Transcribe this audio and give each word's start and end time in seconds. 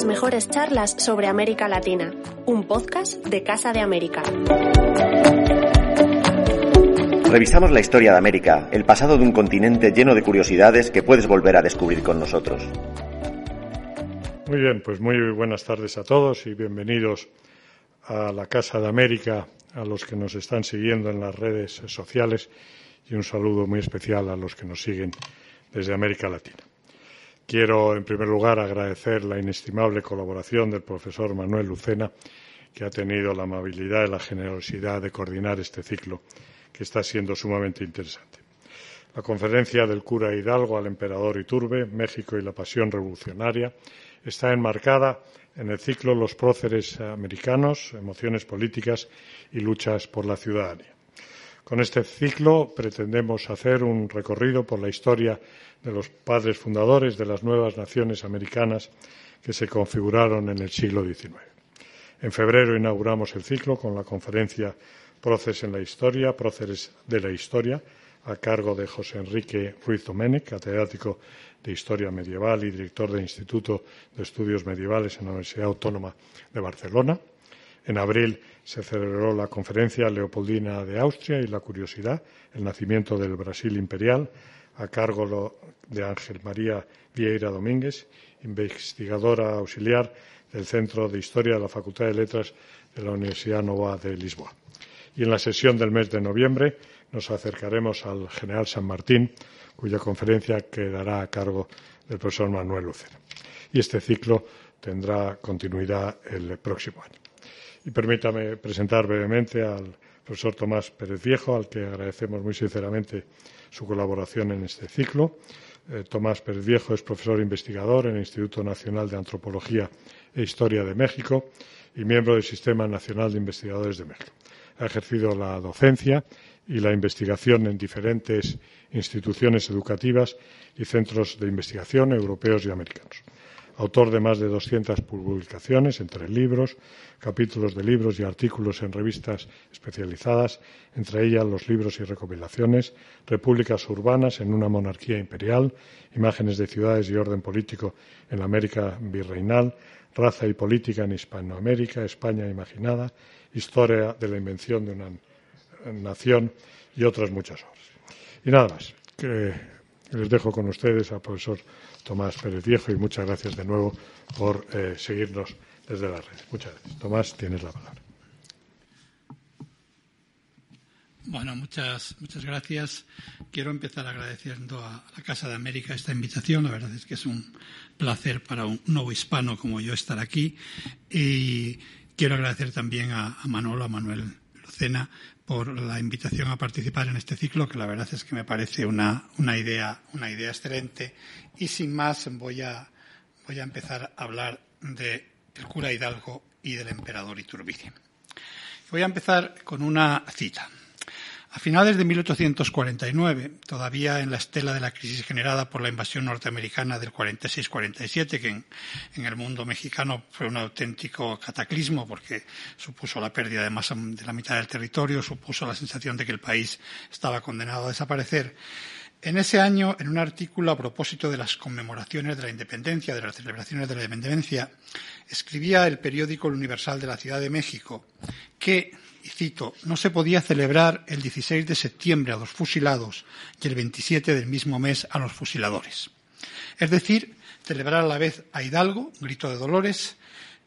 las 0.00 0.06
mejores 0.06 0.48
charlas 0.48 0.94
sobre 0.96 1.26
América 1.26 1.68
Latina, 1.68 2.10
un 2.46 2.66
podcast 2.66 3.22
de 3.26 3.42
Casa 3.42 3.74
de 3.74 3.80
América. 3.80 4.22
Revisamos 7.30 7.70
la 7.70 7.80
historia 7.80 8.12
de 8.12 8.16
América, 8.16 8.70
el 8.72 8.86
pasado 8.86 9.18
de 9.18 9.24
un 9.24 9.32
continente 9.32 9.92
lleno 9.92 10.14
de 10.14 10.22
curiosidades 10.22 10.90
que 10.90 11.02
puedes 11.02 11.26
volver 11.26 11.58
a 11.58 11.60
descubrir 11.60 12.02
con 12.02 12.18
nosotros. 12.18 12.66
Muy 14.48 14.60
bien, 14.60 14.80
pues 14.82 15.02
muy 15.02 15.32
buenas 15.32 15.64
tardes 15.64 15.98
a 15.98 16.02
todos 16.02 16.46
y 16.46 16.54
bienvenidos 16.54 17.28
a 18.04 18.32
la 18.32 18.46
Casa 18.46 18.80
de 18.80 18.88
América, 18.88 19.48
a 19.74 19.84
los 19.84 20.06
que 20.06 20.16
nos 20.16 20.34
están 20.34 20.64
siguiendo 20.64 21.10
en 21.10 21.20
las 21.20 21.34
redes 21.34 21.82
sociales 21.84 22.48
y 23.06 23.16
un 23.16 23.22
saludo 23.22 23.66
muy 23.66 23.80
especial 23.80 24.30
a 24.30 24.36
los 24.36 24.56
que 24.56 24.64
nos 24.64 24.82
siguen 24.82 25.10
desde 25.74 25.92
América 25.92 26.30
Latina. 26.30 26.69
Quiero, 27.50 27.96
en 27.96 28.04
primer 28.04 28.28
lugar, 28.28 28.60
agradecer 28.60 29.24
la 29.24 29.36
inestimable 29.36 30.02
colaboración 30.02 30.70
del 30.70 30.82
profesor 30.82 31.34
Manuel 31.34 31.66
Lucena, 31.66 32.08
que 32.72 32.84
ha 32.84 32.90
tenido 32.90 33.34
la 33.34 33.42
amabilidad 33.42 34.06
y 34.06 34.08
la 34.08 34.20
generosidad 34.20 35.02
de 35.02 35.10
coordinar 35.10 35.58
este 35.58 35.82
ciclo, 35.82 36.22
que 36.72 36.84
está 36.84 37.02
siendo 37.02 37.34
sumamente 37.34 37.82
interesante. 37.82 38.38
La 39.16 39.22
conferencia 39.22 39.84
del 39.84 40.04
cura 40.04 40.32
Hidalgo 40.32 40.78
al 40.78 40.86
emperador 40.86 41.40
Iturbe, 41.40 41.86
México 41.86 42.38
y 42.38 42.42
la 42.42 42.52
pasión 42.52 42.88
revolucionaria, 42.88 43.74
está 44.24 44.52
enmarcada 44.52 45.18
en 45.56 45.72
el 45.72 45.80
ciclo 45.80 46.14
Los 46.14 46.36
próceres 46.36 47.00
americanos, 47.00 47.94
emociones 47.94 48.44
políticas 48.44 49.08
y 49.50 49.58
luchas 49.58 50.06
por 50.06 50.24
la 50.24 50.36
ciudadanía. 50.36 50.94
Con 51.64 51.80
este 51.80 52.02
ciclo 52.02 52.72
pretendemos 52.74 53.48
hacer 53.50 53.84
un 53.84 54.08
recorrido 54.08 54.64
por 54.64 54.80
la 54.80 54.88
historia 54.88 55.38
de 55.82 55.92
los 55.92 56.08
padres 56.08 56.58
fundadores 56.58 57.16
de 57.16 57.26
las 57.26 57.42
nuevas 57.42 57.76
naciones 57.76 58.24
americanas 58.24 58.90
que 59.42 59.52
se 59.52 59.66
configuraron 59.66 60.48
en 60.48 60.58
el 60.58 60.70
siglo 60.70 61.02
XIX. 61.02 61.36
En 62.22 62.32
febrero 62.32 62.76
inauguramos 62.76 63.34
el 63.34 63.42
ciclo 63.42 63.76
con 63.76 63.94
la 63.94 64.04
conferencia 64.04 64.74
Proces 65.20 65.64
en 65.64 65.72
la 65.72 65.80
Historia, 65.80 66.36
Próceres 66.36 66.92
de 67.06 67.20
la 67.20 67.30
Historia, 67.30 67.82
a 68.24 68.36
cargo 68.36 68.74
de 68.74 68.86
José 68.86 69.18
Enrique 69.18 69.74
Ruiz 69.86 70.04
Domènech, 70.04 70.44
catedrático 70.44 71.18
de 71.62 71.72
Historia 71.72 72.10
Medieval 72.10 72.64
y 72.64 72.70
director 72.70 73.10
del 73.10 73.22
Instituto 73.22 73.84
de 74.16 74.22
Estudios 74.22 74.66
Medievales 74.66 75.18
en 75.18 75.26
la 75.26 75.30
Universidad 75.32 75.66
Autónoma 75.66 76.14
de 76.52 76.60
Barcelona. 76.60 77.18
En 77.86 77.96
abril 77.96 78.40
se 78.62 78.82
celebró 78.82 79.34
la 79.34 79.46
conferencia 79.46 80.10
Leopoldina 80.10 80.84
de 80.84 80.98
Austria 80.98 81.40
y 81.40 81.46
la 81.46 81.60
curiosidad, 81.60 82.22
el 82.54 82.64
nacimiento 82.64 83.16
del 83.16 83.36
Brasil 83.36 83.76
imperial, 83.76 84.28
a 84.80 84.88
cargo 84.88 85.60
de 85.88 86.02
Ángel 86.02 86.40
María 86.42 86.80
Vieira 87.14 87.50
Domínguez, 87.50 88.08
investigadora 88.44 89.60
auxiliar 89.60 90.08
del 90.52 90.64
Centro 90.64 91.08
de 91.08 91.18
Historia 91.18 91.54
de 91.54 91.60
la 91.60 91.68
Facultad 91.68 92.06
de 92.06 92.14
Letras 92.14 92.54
de 92.96 93.02
la 93.04 93.12
Universidad 93.12 93.62
Nova 93.62 93.96
de 93.98 94.16
Lisboa. 94.16 94.52
Y 95.16 95.22
en 95.22 95.30
la 95.30 95.38
sesión 95.38 95.76
del 95.76 95.90
mes 95.90 96.10
de 96.10 96.20
noviembre 96.20 96.78
nos 97.12 97.30
acercaremos 97.30 98.06
al 98.06 98.28
general 98.30 98.66
San 98.66 98.84
Martín, 98.84 99.30
cuya 99.76 99.98
conferencia 99.98 100.60
quedará 100.70 101.20
a 101.20 101.26
cargo 101.28 101.68
del 102.08 102.18
profesor 102.18 102.48
Manuel 102.48 102.84
Lucero. 102.84 103.18
Y 103.72 103.80
este 103.80 104.00
ciclo 104.00 104.46
tendrá 104.80 105.36
continuidad 105.36 106.16
el 106.30 106.56
próximo 106.58 107.02
año. 107.02 107.18
Y 107.84 107.90
permítame 107.90 108.56
presentar 108.56 109.06
brevemente 109.06 109.62
al 109.62 109.94
profesor 110.24 110.54
Tomás 110.54 110.90
Pérez 110.90 111.22
Viejo, 111.22 111.56
al 111.56 111.68
que 111.68 111.84
agradecemos 111.84 112.42
muy 112.42 112.54
sinceramente 112.54 113.24
su 113.70 113.86
colaboración 113.86 114.52
en 114.52 114.64
este 114.64 114.88
ciclo. 114.88 115.38
Eh, 115.90 116.04
Tomás 116.08 116.40
Pérez 116.42 116.64
Viejo 116.64 116.94
es 116.94 117.02
profesor 117.02 117.40
investigador 117.40 118.06
en 118.06 118.14
el 118.14 118.20
Instituto 118.20 118.62
Nacional 118.62 119.08
de 119.08 119.16
Antropología 119.16 119.90
e 120.34 120.42
Historia 120.42 120.84
de 120.84 120.94
México 120.94 121.50
y 121.96 122.04
miembro 122.04 122.34
del 122.34 122.42
Sistema 122.42 122.86
Nacional 122.86 123.32
de 123.32 123.38
Investigadores 123.38 123.98
de 123.98 124.04
México. 124.04 124.32
Ha 124.78 124.86
ejercido 124.86 125.34
la 125.34 125.60
docencia 125.60 126.24
y 126.68 126.78
la 126.80 126.92
investigación 126.92 127.66
en 127.66 127.76
diferentes 127.76 128.58
instituciones 128.92 129.68
educativas 129.70 130.36
y 130.76 130.84
centros 130.84 131.38
de 131.38 131.48
investigación 131.48 132.12
europeos 132.12 132.64
y 132.64 132.70
americanos 132.70 133.22
autor 133.80 134.10
de 134.10 134.20
más 134.20 134.38
de 134.38 134.48
200 134.48 135.00
publicaciones 135.00 136.00
entre 136.00 136.28
libros, 136.28 136.76
capítulos 137.18 137.74
de 137.74 137.82
libros 137.82 138.20
y 138.20 138.24
artículos 138.24 138.82
en 138.82 138.92
revistas 138.92 139.48
especializadas, 139.72 140.60
entre 140.96 141.24
ellas 141.26 141.46
los 141.46 141.66
libros 141.66 141.98
y 141.98 142.04
recopilaciones, 142.04 142.92
Repúblicas 143.26 143.88
urbanas 143.88 144.40
en 144.40 144.52
una 144.52 144.68
monarquía 144.68 145.18
imperial, 145.18 145.72
Imágenes 146.14 146.58
de 146.58 146.66
ciudades 146.66 147.08
y 147.08 147.16
orden 147.16 147.40
político 147.40 147.94
en 148.30 148.40
la 148.40 148.44
América 148.44 148.98
virreinal, 149.00 149.74
Raza 150.14 150.46
y 150.46 150.52
política 150.52 151.04
en 151.04 151.12
Hispanoamérica, 151.12 152.04
España 152.04 152.46
imaginada, 152.48 153.10
Historia 153.54 154.12
de 154.12 154.28
la 154.28 154.36
invención 154.36 154.84
de 154.84 154.92
una 154.92 155.10
nación 155.90 156.52
y 156.96 157.04
otras 157.04 157.30
muchas 157.30 157.62
obras. 157.62 158.14
Y 158.44 158.50
nada 158.50 158.68
más, 158.68 158.94
que 159.16 159.54
les 160.12 160.28
dejo 160.28 160.52
con 160.52 160.68
ustedes 160.68 161.12
al 161.12 161.20
profesor 161.20 161.58
Tomás 162.02 162.36
Pérez 162.36 162.64
Viejo 162.64 162.92
y 162.92 162.96
muchas 162.96 163.26
gracias 163.26 163.56
de 163.56 163.64
nuevo 163.64 163.96
por 164.36 164.66
eh, 164.72 164.94
seguirnos 164.98 165.54
desde 165.88 166.08
la 166.08 166.16
red. 166.16 166.38
Muchas 166.50 166.72
gracias. 166.72 166.98
Tomás, 166.98 167.36
tienes 167.36 167.62
la 167.62 167.72
palabra. 167.72 168.00
Bueno, 171.26 171.54
muchas, 171.54 172.16
muchas 172.20 172.44
gracias. 172.44 173.04
Quiero 173.52 173.70
empezar 173.70 174.06
agradeciendo 174.06 174.82
a 174.84 175.04
la 175.16 175.22
Casa 175.22 175.48
de 175.48 175.54
América 175.54 175.94
esta 175.94 176.12
invitación. 176.12 176.64
La 176.64 176.70
verdad 176.70 176.92
es 176.94 177.06
que 177.06 177.14
es 177.14 177.26
un 177.26 177.52
placer 177.98 178.42
para 178.42 178.64
un 178.66 178.80
nuevo 178.86 179.12
hispano 179.12 179.56
como 179.56 179.80
yo 179.80 179.92
estar 179.92 180.18
aquí. 180.18 180.56
Y 181.10 181.78
quiero 182.16 182.34
agradecer 182.34 182.72
también 182.72 183.12
a, 183.12 183.38
a 183.40 183.46
Manolo, 183.46 183.84
a 183.84 183.88
Manuel 183.88 184.39
Lucena, 184.70 185.10
por 185.44 185.80
la 185.80 185.98
invitación 185.98 186.48
a 186.48 186.56
participar 186.56 187.08
en 187.08 187.16
este 187.16 187.36
ciclo, 187.36 187.68
que 187.68 187.76
la 187.76 187.86
verdad 187.86 188.08
es 188.12 188.22
que 188.22 188.36
me 188.36 188.44
parece 188.44 188.86
una, 188.86 189.24
una, 189.38 189.58
idea, 189.58 190.00
una 190.12 190.30
idea 190.30 190.48
excelente. 190.48 191.14
Y 191.58 191.66
sin 191.66 191.92
más, 191.92 192.28
voy 192.38 192.62
a, 192.62 192.88
voy 193.48 193.58
a 193.58 193.64
empezar 193.64 194.12
a 194.16 194.22
hablar 194.22 194.60
del 194.80 195.24
cura 195.68 195.92
Hidalgo 195.92 196.44
y 196.62 196.74
del 196.74 196.88
emperador 196.88 197.40
Iturbide. 197.40 197.92
Voy 198.92 199.02
a 199.02 199.06
empezar 199.06 199.56
con 199.64 199.82
una 199.82 200.24
cita. 200.32 200.68
A 201.52 201.58
finales 201.58 201.96
de 201.96 202.04
1849, 202.04 203.50
todavía 203.66 204.20
en 204.20 204.30
la 204.30 204.36
estela 204.36 204.72
de 204.72 204.78
la 204.78 204.92
crisis 204.92 205.24
generada 205.24 205.68
por 205.68 205.80
la 205.80 205.88
invasión 205.88 206.26
norteamericana 206.26 207.00
del 207.00 207.12
46-47, 207.12 208.40
que 208.40 208.48
en, 208.48 208.64
en, 209.16 209.24
el 209.24 209.34
mundo 209.34 209.66
mexicano 209.66 210.22
fue 210.30 210.46
un 210.46 210.56
auténtico 210.56 211.40
cataclismo 211.40 212.06
porque 212.06 212.44
supuso 212.76 213.20
la 213.20 213.32
pérdida 213.32 213.64
de 213.64 213.70
más 213.70 213.92
de 213.92 214.24
la 214.24 214.32
mitad 214.32 214.54
del 214.54 214.68
territorio, 214.68 215.24
supuso 215.24 215.66
la 215.66 215.74
sensación 215.74 216.16
de 216.16 216.24
que 216.24 216.30
el 216.30 216.38
país 216.38 216.78
estaba 217.10 217.40
condenado 217.40 217.86
a 217.86 217.88
desaparecer. 217.88 218.54
En 219.20 219.36
ese 219.36 219.60
año, 219.60 219.96
en 219.98 220.08
un 220.08 220.18
artículo 220.18 220.70
a 220.70 220.78
propósito 220.78 221.32
de 221.32 221.36
las 221.36 221.56
conmemoraciones 221.56 222.36
de 222.36 222.44
la 222.44 222.50
independencia, 222.50 223.12
de 223.12 223.22
las 223.22 223.34
celebraciones 223.34 223.88
de 223.88 223.96
la 223.96 224.04
independencia, 224.04 224.70
escribía 225.28 225.86
el 225.88 225.98
periódico 225.98 226.46
El 226.46 226.54
Universal 226.54 227.00
de 227.00 227.08
la 227.08 227.16
Ciudad 227.16 227.40
de 227.40 227.50
México 227.50 228.06
que 228.58 228.92
y 229.22 229.28
cito, 229.28 229.74
no 229.84 229.96
se 229.96 230.10
podía 230.10 230.40
celebrar 230.40 231.04
el 231.08 231.22
16 231.22 231.66
de 231.66 231.74
septiembre 231.74 232.32
a 232.32 232.36
los 232.36 232.50
fusilados 232.50 233.24
y 233.62 233.68
el 233.68 233.74
27 233.74 234.34
del 234.34 234.46
mismo 234.46 234.78
mes 234.78 235.06
a 235.10 235.18
los 235.18 235.32
fusiladores. 235.32 236.10
Es 236.78 236.90
decir, 236.90 237.36
celebrar 237.64 238.04
a 238.04 238.08
la 238.08 238.18
vez 238.18 238.44
a 238.52 238.62
Hidalgo, 238.62 239.12
grito 239.20 239.48
de 239.48 239.56
Dolores, 239.56 240.16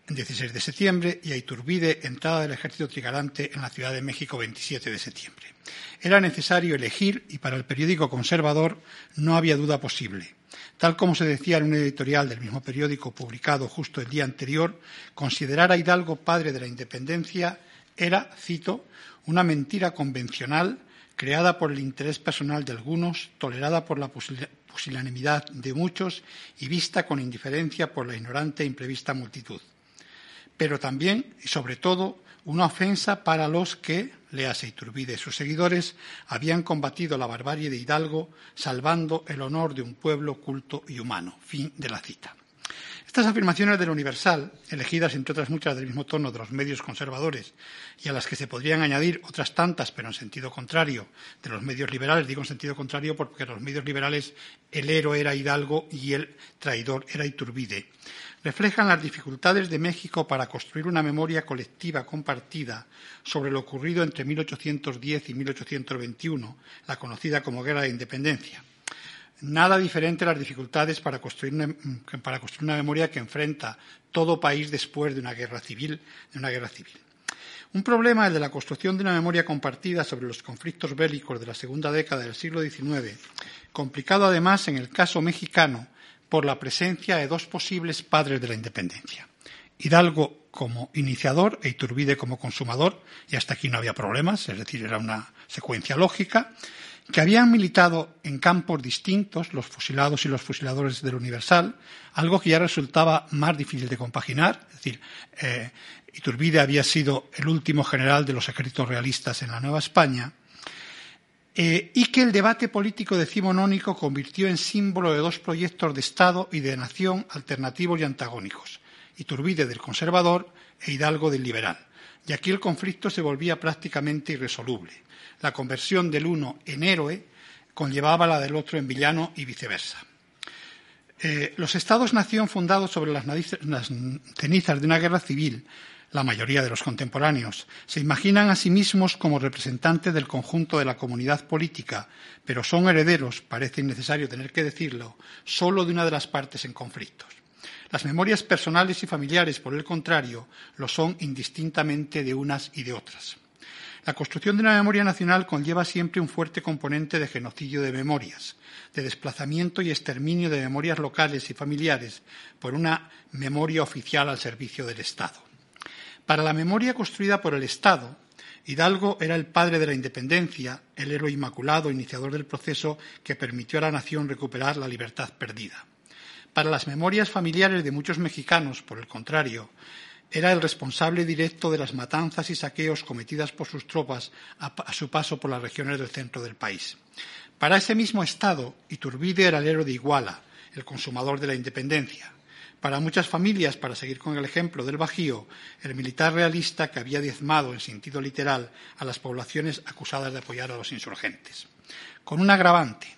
el 0.08 0.16
16 0.16 0.54
de 0.54 0.60
septiembre, 0.60 1.22
y 1.24 1.32
a 1.32 1.38
Iturbide, 1.38 2.02
entrada 2.04 2.42
del 2.42 2.52
ejército 2.52 2.88
trigarante 2.88 3.52
en 3.54 3.62
la 3.62 3.70
Ciudad 3.70 3.94
de 3.94 4.02
México, 4.02 4.38
27 4.38 4.92
de 4.92 5.00
septiembre. 5.00 5.48
Era 6.02 6.20
necesario 6.20 6.76
elegir 6.76 7.26
y 7.30 7.38
para 7.38 7.56
el 7.56 7.66
periódico 7.66 8.10
conservador 8.10 8.82
no 9.16 9.38
había 9.38 9.56
duda 9.56 9.80
posible. 9.80 10.36
Tal 10.78 10.98
como 10.98 11.16
se 11.16 11.26
decía 11.26 11.58
en 11.58 11.64
un 11.64 11.76
editorial 11.76 12.28
del 12.28 12.42
mismo 12.42 12.62
periódico 12.62 13.12
publicado 13.12 13.70
justo 13.70 14.02
el 14.02 14.10
día 14.10 14.26
anterior, 14.26 14.80
considerar 15.16 15.72
a 15.72 15.78
Hidalgo 15.78 16.18
padre 16.18 16.52
de 16.52 16.60
la 16.60 16.68
independencia 16.68 17.60
era, 17.98 18.30
cito, 18.38 18.86
una 19.26 19.44
mentira 19.44 19.92
convencional 19.92 20.80
creada 21.16 21.58
por 21.58 21.72
el 21.72 21.80
interés 21.80 22.20
personal 22.20 22.66
de 22.66 22.74
algunos, 22.74 23.30
tolerada 23.38 23.86
por 23.86 24.00
la 24.00 24.10
pusilanimidad 24.10 25.46
de 25.52 25.74
muchos 25.74 26.24
y 26.60 26.68
vista 26.68 27.06
con 27.06 27.20
indiferencia 27.20 27.94
por 27.94 28.08
la 28.08 28.16
ignorante 28.16 28.64
e 28.64 28.66
imprevista 28.66 29.14
multitud. 29.14 29.62
Pero 30.58 30.80
también, 30.80 31.36
y 31.44 31.48
sobre 31.48 31.76
todo, 31.76 32.22
una 32.46 32.66
ofensa 32.66 33.24
para 33.24 33.48
los 33.48 33.76
que, 33.76 34.12
léase 34.32 34.68
Iturbide 34.68 35.14
y 35.14 35.18
sus 35.18 35.36
seguidores, 35.36 35.96
habían 36.28 36.64
combatido 36.64 37.18
la 37.18 37.28
barbarie 37.28 37.70
de 37.70 37.78
Hidalgo, 37.78 38.30
salvando 38.56 39.24
el 39.28 39.42
honor 39.42 39.74
de 39.74 39.82
un 39.82 39.96
pueblo 39.96 40.36
culto 40.42 40.84
y 40.88 41.00
humano. 41.00 41.38
Fin 41.46 41.72
de 41.78 41.90
la 41.90 42.00
cita. 42.00 42.36
Estas 43.14 43.28
afirmaciones 43.28 43.78
del 43.78 43.92
Universal, 43.92 44.52
elegidas 44.72 45.14
entre 45.14 45.34
otras 45.34 45.52
muchas 45.52 45.76
del 45.76 45.86
mismo 45.86 46.04
tono 46.04 46.32
de 46.32 46.40
los 46.40 46.50
medios 46.50 46.82
conservadores 46.82 47.54
y 48.04 48.10
a 48.10 48.12
las 48.12 48.26
que 48.26 48.36
se 48.36 48.48
podrían 48.48 48.82
añadir 48.82 49.22
otras 49.24 49.54
tantas, 49.54 49.92
pero 49.92 50.08
en 50.08 50.16
sentido 50.16 50.50
contrario, 50.50 51.06
de 51.44 51.52
los 51.52 51.62
medios 51.62 51.92
liberales, 51.92 52.26
digo 52.26 52.42
en 52.42 52.48
sentido 52.48 52.76
contrario 52.76 53.16
porque 53.16 53.46
los 53.46 53.62
medios 53.62 53.86
liberales 53.86 54.34
el 54.72 54.90
héroe 54.90 55.20
era 55.20 55.36
Hidalgo 55.36 55.88
y 55.92 56.14
el 56.14 56.36
traidor 56.58 57.06
era 57.08 57.24
Iturbide, 57.24 57.86
reflejan 58.44 58.88
las 58.88 59.04
dificultades 59.04 59.70
de 59.70 59.78
México 59.78 60.28
para 60.28 60.48
construir 60.48 60.88
una 60.88 61.04
memoria 61.04 61.46
colectiva 61.46 62.08
compartida 62.08 62.88
sobre 63.22 63.52
lo 63.52 63.60
ocurrido 63.60 64.02
entre 64.02 64.26
1810 64.26 65.30
y 65.30 65.34
1821, 65.36 66.58
la 66.88 66.96
conocida 66.98 67.44
como 67.44 67.62
Guerra 67.62 67.84
de 67.84 67.90
Independencia 67.90 68.64
nada 69.44 69.78
diferente 69.78 70.24
a 70.24 70.28
las 70.28 70.40
dificultades 70.40 71.00
para 71.00 71.20
construir, 71.20 71.54
una, 71.54 71.76
para 72.22 72.40
construir 72.40 72.64
una 72.64 72.78
memoria 72.78 73.12
que 73.12 73.20
enfrenta 73.20 73.78
todo 74.12 74.40
país 74.40 74.72
después 74.72 75.14
de 75.14 75.20
una 75.20 75.34
guerra 75.34 75.60
civil, 75.60 76.00
de 76.32 76.40
una 76.40 76.50
guerra 76.50 76.70
civil. 76.70 76.94
Un 77.74 77.84
problema, 77.84 78.28
el 78.28 78.34
de 78.34 78.40
la 78.40 78.52
construcción 78.52 78.98
de 78.98 79.04
una 79.04 79.14
memoria 79.14 79.44
compartida 79.44 80.04
sobre 80.04 80.28
los 80.28 80.44
conflictos 80.44 80.96
bélicos 80.96 81.40
de 81.40 81.48
la 81.48 81.56
segunda 81.56 81.92
década 81.92 82.24
del 82.24 82.36
siglo 82.36 82.62
XIX, 82.62 83.18
complicado 83.72 84.26
además 84.26 84.68
en 84.68 84.78
el 84.78 84.90
caso 84.90 85.22
mexicano 85.22 85.88
por 86.30 86.46
la 86.46 86.60
presencia 86.60 87.18
de 87.18 87.28
dos 87.28 87.46
posibles 87.46 88.04
padres 88.04 88.40
de 88.40 88.48
la 88.48 88.54
independencia. 88.54 89.28
Hidalgo 89.80 90.48
como 90.52 90.92
iniciador 90.94 91.60
e 91.64 91.70
Iturbide 91.70 92.16
como 92.16 92.38
consumador, 92.38 93.02
y 93.28 93.36
hasta 93.36 93.56
aquí 93.56 93.70
no 93.70 93.80
había 93.80 93.94
problemas, 93.94 94.48
es 94.48 94.58
decir, 94.58 94.86
era 94.86 95.00
una 95.00 95.34
secuencia 95.48 95.98
lógica, 95.98 96.54
que 97.12 97.22
habían 97.22 97.52
militado 97.52 98.16
en 98.24 98.40
campos 98.40 98.82
distintos, 98.82 99.54
los 99.54 99.66
fusilados 99.66 100.26
y 100.26 100.30
los 100.30 100.42
fusiladores 100.42 101.02
del 101.02 101.16
Universal, 101.16 101.76
algo 102.14 102.40
que 102.40 102.52
ya 102.52 102.60
resultaba 102.60 103.28
más 103.32 103.58
difícil 103.58 103.90
de 103.90 103.98
compaginar. 103.98 104.68
Es 104.70 104.76
decir, 104.76 105.02
eh, 105.42 105.72
Iturbide 106.14 106.60
había 106.60 106.84
sido 106.84 107.30
el 107.36 107.48
último 107.48 107.84
general 107.84 108.26
de 108.26 108.34
los 108.34 108.48
ejércitos 108.48 108.88
realistas 108.88 109.42
en 109.42 109.52
la 109.52 109.60
Nueva 109.60 109.80
España, 109.80 110.32
eh, 111.56 111.92
y 111.94 112.06
que 112.06 112.24
el 112.24 112.32
debate 112.32 112.68
político 112.68 113.16
decimonónico 113.16 113.96
convirtió 113.96 114.48
en 114.48 114.58
símbolo 114.58 115.14
de 115.14 115.20
dos 115.20 115.38
proyectos 115.38 115.94
de 115.94 116.00
Estado 116.00 116.50
y 116.52 116.62
de 116.62 116.76
nación 116.78 117.28
alternativos 117.30 118.00
y 118.00 118.04
antagónicos, 118.04 118.80
Iturbide 119.18 119.68
del 119.68 119.78
conservador 119.78 120.52
e 120.82 120.94
Hidalgo 120.94 121.30
del 121.30 121.44
liberal. 121.44 121.78
Y 122.26 122.34
aquí 122.34 122.50
el 122.50 122.60
conflicto 122.60 123.12
se 123.12 123.22
volvía 123.22 123.60
prácticamente 123.60 124.34
irresoluble 124.34 125.04
la 125.44 125.52
conversión 125.52 126.10
del 126.10 126.26
uno 126.26 126.58
en 126.66 126.84
héroe 126.84 127.26
conllevaba 127.74 128.26
la 128.26 128.40
del 128.40 128.56
otro 128.56 128.80
en 128.80 128.88
villano 128.88 129.34
y 129.36 129.44
viceversa. 129.46 129.98
Eh, 131.20 131.54
los 131.58 131.76
estados-nación 131.76 132.48
fundados 132.48 132.92
sobre 132.92 133.12
las, 133.12 133.26
las, 133.26 133.92
cenizas 134.40 134.80
de 134.80 134.86
una 134.86 135.00
guerra 135.00 135.20
civil, 135.20 135.68
la 136.12 136.24
mayoría 136.24 136.62
de 136.62 136.70
los 136.70 136.82
contemporáneos, 136.82 137.68
se 137.86 138.00
imaginan 138.00 138.50
a 138.50 138.56
sí 138.56 138.70
mismos 138.70 139.18
como 139.18 139.38
representantes 139.38 140.14
del 140.14 140.28
conjunto 140.28 140.80
de 140.80 140.86
la 140.86 140.96
comunidad 140.96 141.46
política, 141.46 142.08
pero 142.46 142.64
son 142.64 142.88
herederos, 142.88 143.42
parece 143.42 143.82
innecesario 143.82 144.30
tener 144.30 144.52
que 144.52 144.64
decirlo, 144.64 145.18
solo 145.44 145.84
de 145.84 145.92
una 145.92 146.06
de 146.06 146.12
las 146.12 146.28
partes 146.28 146.64
en 146.66 146.74
conflictos. 146.74 147.28
Las 147.90 148.06
memorias 148.06 148.44
personales 148.44 149.04
y 149.04 149.08
familiares, 149.08 149.60
por 149.60 149.74
el 149.74 149.84
contrario, 149.84 150.48
lo 150.78 150.88
son 150.88 151.18
indistintamente 151.20 152.24
de 152.24 152.34
unas 152.34 152.72
y 152.74 152.84
de 152.84 152.94
otras. 152.94 153.43
La 154.06 154.14
construcción 154.14 154.58
de 154.58 154.64
una 154.64 154.76
memoria 154.76 155.06
nacional 155.06 155.46
conlleva 155.46 155.86
siempre 155.86 156.20
un 156.20 156.28
fuerte 156.28 156.62
componente 156.62 157.20
de 157.20 157.28
genocidio 157.28 157.82
de 157.82 157.94
memorias, 157.94 158.58
de 158.94 159.02
desplazamiento 159.02 159.82
y 159.82 159.92
exterminio 159.92 160.50
de 160.50 160.60
memorias 160.60 161.00
locales 161.00 161.50
y 161.50 161.54
familiares 161.54 162.22
por 162.60 162.74
una 162.74 163.10
memoria 163.32 163.82
oficial 163.82 164.28
al 164.28 164.40
servicio 164.40 164.86
del 164.86 165.00
Estado. 165.00 165.42
Para 166.26 166.44
la 166.44 166.52
memoria 166.52 166.94
construida 166.94 167.42
por 167.42 167.54
el 167.54 167.64
Estado, 167.64 168.18
Hidalgo 168.66 169.18
era 169.22 169.36
el 169.36 169.46
padre 169.46 169.80
de 169.80 169.88
la 169.88 169.94
independencia, 169.94 170.82
el 170.98 171.12
héroe 171.12 171.32
inmaculado, 171.32 171.90
iniciador 171.90 172.34
del 172.34 172.46
proceso 172.46 172.98
que 173.24 173.36
permitió 173.36 173.80
a 173.80 173.84
la 173.84 173.92
nación 173.92 174.28
recuperar 174.28 174.76
la 174.76 174.88
libertad 174.88 175.30
perdida. 175.38 175.86
Para 176.54 176.70
las 176.70 176.88
memorias 176.88 177.30
familiares 177.30 177.84
de 177.84 177.92
muchos 177.92 178.20
mexicanos, 178.20 178.82
por 178.82 179.00
el 179.00 179.08
contrario, 179.08 179.70
era 180.34 180.52
el 180.52 180.62
responsable 180.62 181.26
directo 181.26 181.70
de 181.70 181.78
las 181.78 181.94
matanzas 181.94 182.50
y 182.50 182.56
saqueos 182.56 183.04
cometidas 183.04 183.52
por 183.52 183.68
sus 183.68 183.86
tropas 183.86 184.32
a, 184.58 184.92
su 184.92 185.08
paso 185.08 185.40
por 185.40 185.52
las 185.52 185.62
regiones 185.62 186.00
del 186.00 186.10
centro 186.10 186.42
del 186.42 186.56
país. 186.56 186.98
Para 187.60 187.78
ese 187.78 187.94
mismo 187.94 188.24
Estado, 188.24 188.74
Iturbide 188.90 189.44
era 189.46 189.60
el 189.60 189.68
héroe 189.68 189.86
de 189.86 189.92
Iguala, 189.92 190.42
el 190.74 190.84
consumador 190.84 191.40
de 191.40 191.48
la 191.48 191.54
independencia. 191.54 192.34
Para 192.82 193.00
muchas 193.00 193.30
familias, 193.30 193.78
para 193.78 193.96
seguir 193.96 194.18
con 194.18 194.36
el 194.36 194.44
ejemplo 194.44 194.84
del 194.84 194.98
Bajío, 194.98 195.48
el 195.84 195.94
militar 195.94 196.34
realista 196.34 196.90
que 196.90 197.00
había 197.00 197.22
diezmado 197.22 197.72
en 197.72 197.80
sentido 197.80 198.20
literal 198.20 198.72
a 198.98 199.06
las 199.06 199.20
poblaciones 199.20 199.84
acusadas 199.86 200.34
de 200.34 200.40
apoyar 200.40 200.72
a 200.72 200.78
los 200.78 200.92
insurgentes. 200.92 201.68
Con 202.24 202.42
un 202.42 202.50
agravante, 202.50 203.16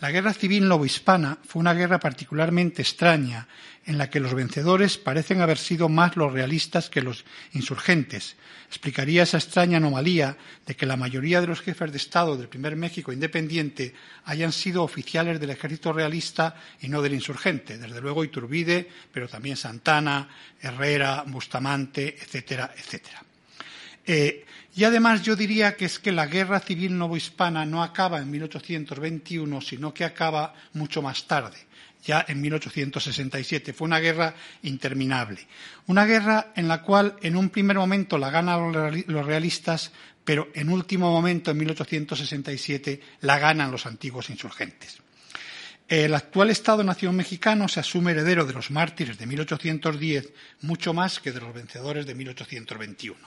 la 0.00 0.10
guerra 0.10 0.32
civil 0.32 0.66
novohispana 0.66 1.38
fue 1.46 1.60
una 1.60 1.74
guerra 1.74 2.00
particularmente 2.00 2.80
extraña 2.80 3.46
en 3.84 3.98
la 3.98 4.08
que 4.08 4.20
los 4.20 4.32
vencedores 4.32 4.96
parecen 4.96 5.42
haber 5.42 5.58
sido 5.58 5.90
más 5.90 6.16
los 6.16 6.32
realistas 6.32 6.88
que 6.88 7.02
los 7.02 7.24
insurgentes. 7.52 8.36
Explicaría 8.68 9.24
esa 9.24 9.36
extraña 9.36 9.76
anomalía 9.76 10.38
de 10.66 10.74
que 10.74 10.86
la 10.86 10.96
mayoría 10.96 11.42
de 11.42 11.48
los 11.48 11.60
jefes 11.60 11.90
de 11.90 11.98
Estado 11.98 12.36
del 12.36 12.48
primer 12.48 12.76
México 12.76 13.12
independiente 13.12 13.92
hayan 14.24 14.52
sido 14.52 14.84
oficiales 14.84 15.38
del 15.38 15.50
ejército 15.50 15.92
realista 15.92 16.54
y 16.80 16.88
no 16.88 17.02
del 17.02 17.14
insurgente. 17.14 17.76
Desde 17.76 18.00
luego 18.00 18.24
Iturbide, 18.24 18.88
pero 19.12 19.28
también 19.28 19.56
Santana, 19.56 20.28
Herrera, 20.62 21.24
Bustamante, 21.26 22.16
etcétera, 22.20 22.72
etcétera. 22.74 23.22
Eh, 24.06 24.46
y 24.74 24.84
además 24.84 25.22
yo 25.22 25.34
diría 25.34 25.76
que 25.76 25.84
es 25.84 25.98
que 25.98 26.12
la 26.12 26.26
guerra 26.26 26.60
civil 26.60 26.96
novohispana 26.96 27.64
no 27.66 27.82
acaba 27.82 28.20
en 28.20 28.30
1821, 28.30 29.60
sino 29.60 29.92
que 29.92 30.04
acaba 30.04 30.54
mucho 30.74 31.02
más 31.02 31.26
tarde, 31.26 31.58
ya 32.04 32.24
en 32.28 32.40
1867. 32.40 33.72
Fue 33.72 33.86
una 33.86 33.98
guerra 33.98 34.34
interminable. 34.62 35.46
Una 35.86 36.06
guerra 36.06 36.52
en 36.54 36.68
la 36.68 36.82
cual 36.82 37.16
en 37.20 37.36
un 37.36 37.50
primer 37.50 37.76
momento 37.76 38.16
la 38.16 38.30
ganan 38.30 38.72
los 39.06 39.26
realistas, 39.26 39.90
pero 40.24 40.48
en 40.54 40.68
último 40.68 41.10
momento, 41.10 41.50
en 41.50 41.58
1867, 41.58 43.00
la 43.22 43.38
ganan 43.38 43.72
los 43.72 43.86
antiguos 43.86 44.30
insurgentes. 44.30 44.98
El 45.88 46.14
actual 46.14 46.50
Estado-Nación 46.50 47.16
mexicano 47.16 47.66
se 47.66 47.80
asume 47.80 48.12
heredero 48.12 48.46
de 48.46 48.52
los 48.52 48.70
mártires 48.70 49.18
de 49.18 49.26
1810 49.26 50.32
mucho 50.60 50.94
más 50.94 51.18
que 51.18 51.32
de 51.32 51.40
los 51.40 51.52
vencedores 51.52 52.06
de 52.06 52.14
1821. 52.14 53.18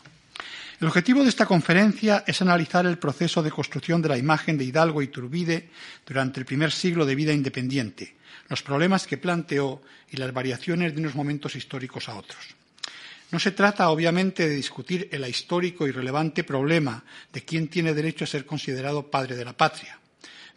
El 0.84 0.90
objetivo 0.90 1.24
de 1.24 1.30
esta 1.30 1.46
conferencia 1.46 2.26
es 2.28 2.42
analizar 2.42 2.86
el 2.86 2.98
proceso 2.98 3.42
de 3.42 3.52
construcción 3.52 4.02
de 4.02 4.10
la 4.10 4.18
imagen 4.18 4.58
de 4.58 4.66
Hidalgo 4.66 5.02
y 5.02 5.08
Turbide 5.08 5.70
durante 6.06 6.42
el 6.42 6.46
primer 6.46 6.74
siglo 6.74 7.06
de 7.06 7.16
vida 7.16 7.32
independiente, 7.32 8.18
los 8.50 8.64
problemas 8.64 9.08
que 9.08 9.18
planteó 9.18 9.82
y 10.12 10.18
las 10.18 10.34
variaciones 10.34 10.94
de 10.94 11.00
unos 11.00 11.16
momentos 11.16 11.56
históricos 11.56 12.10
a 12.10 12.18
otros. 12.18 12.44
No 13.32 13.40
se 13.40 13.52
trata, 13.52 13.90
obviamente, 13.92 14.46
de 14.46 14.56
discutir 14.56 15.08
el 15.14 15.26
histórico 15.26 15.88
y 15.88 15.92
relevante 15.92 16.44
problema 16.44 17.02
de 17.32 17.46
quién 17.46 17.70
tiene 17.70 17.94
derecho 17.94 18.26
a 18.26 18.28
ser 18.28 18.46
considerado 18.46 19.10
padre 19.10 19.38
de 19.38 19.46
la 19.46 19.56
patria, 19.56 19.98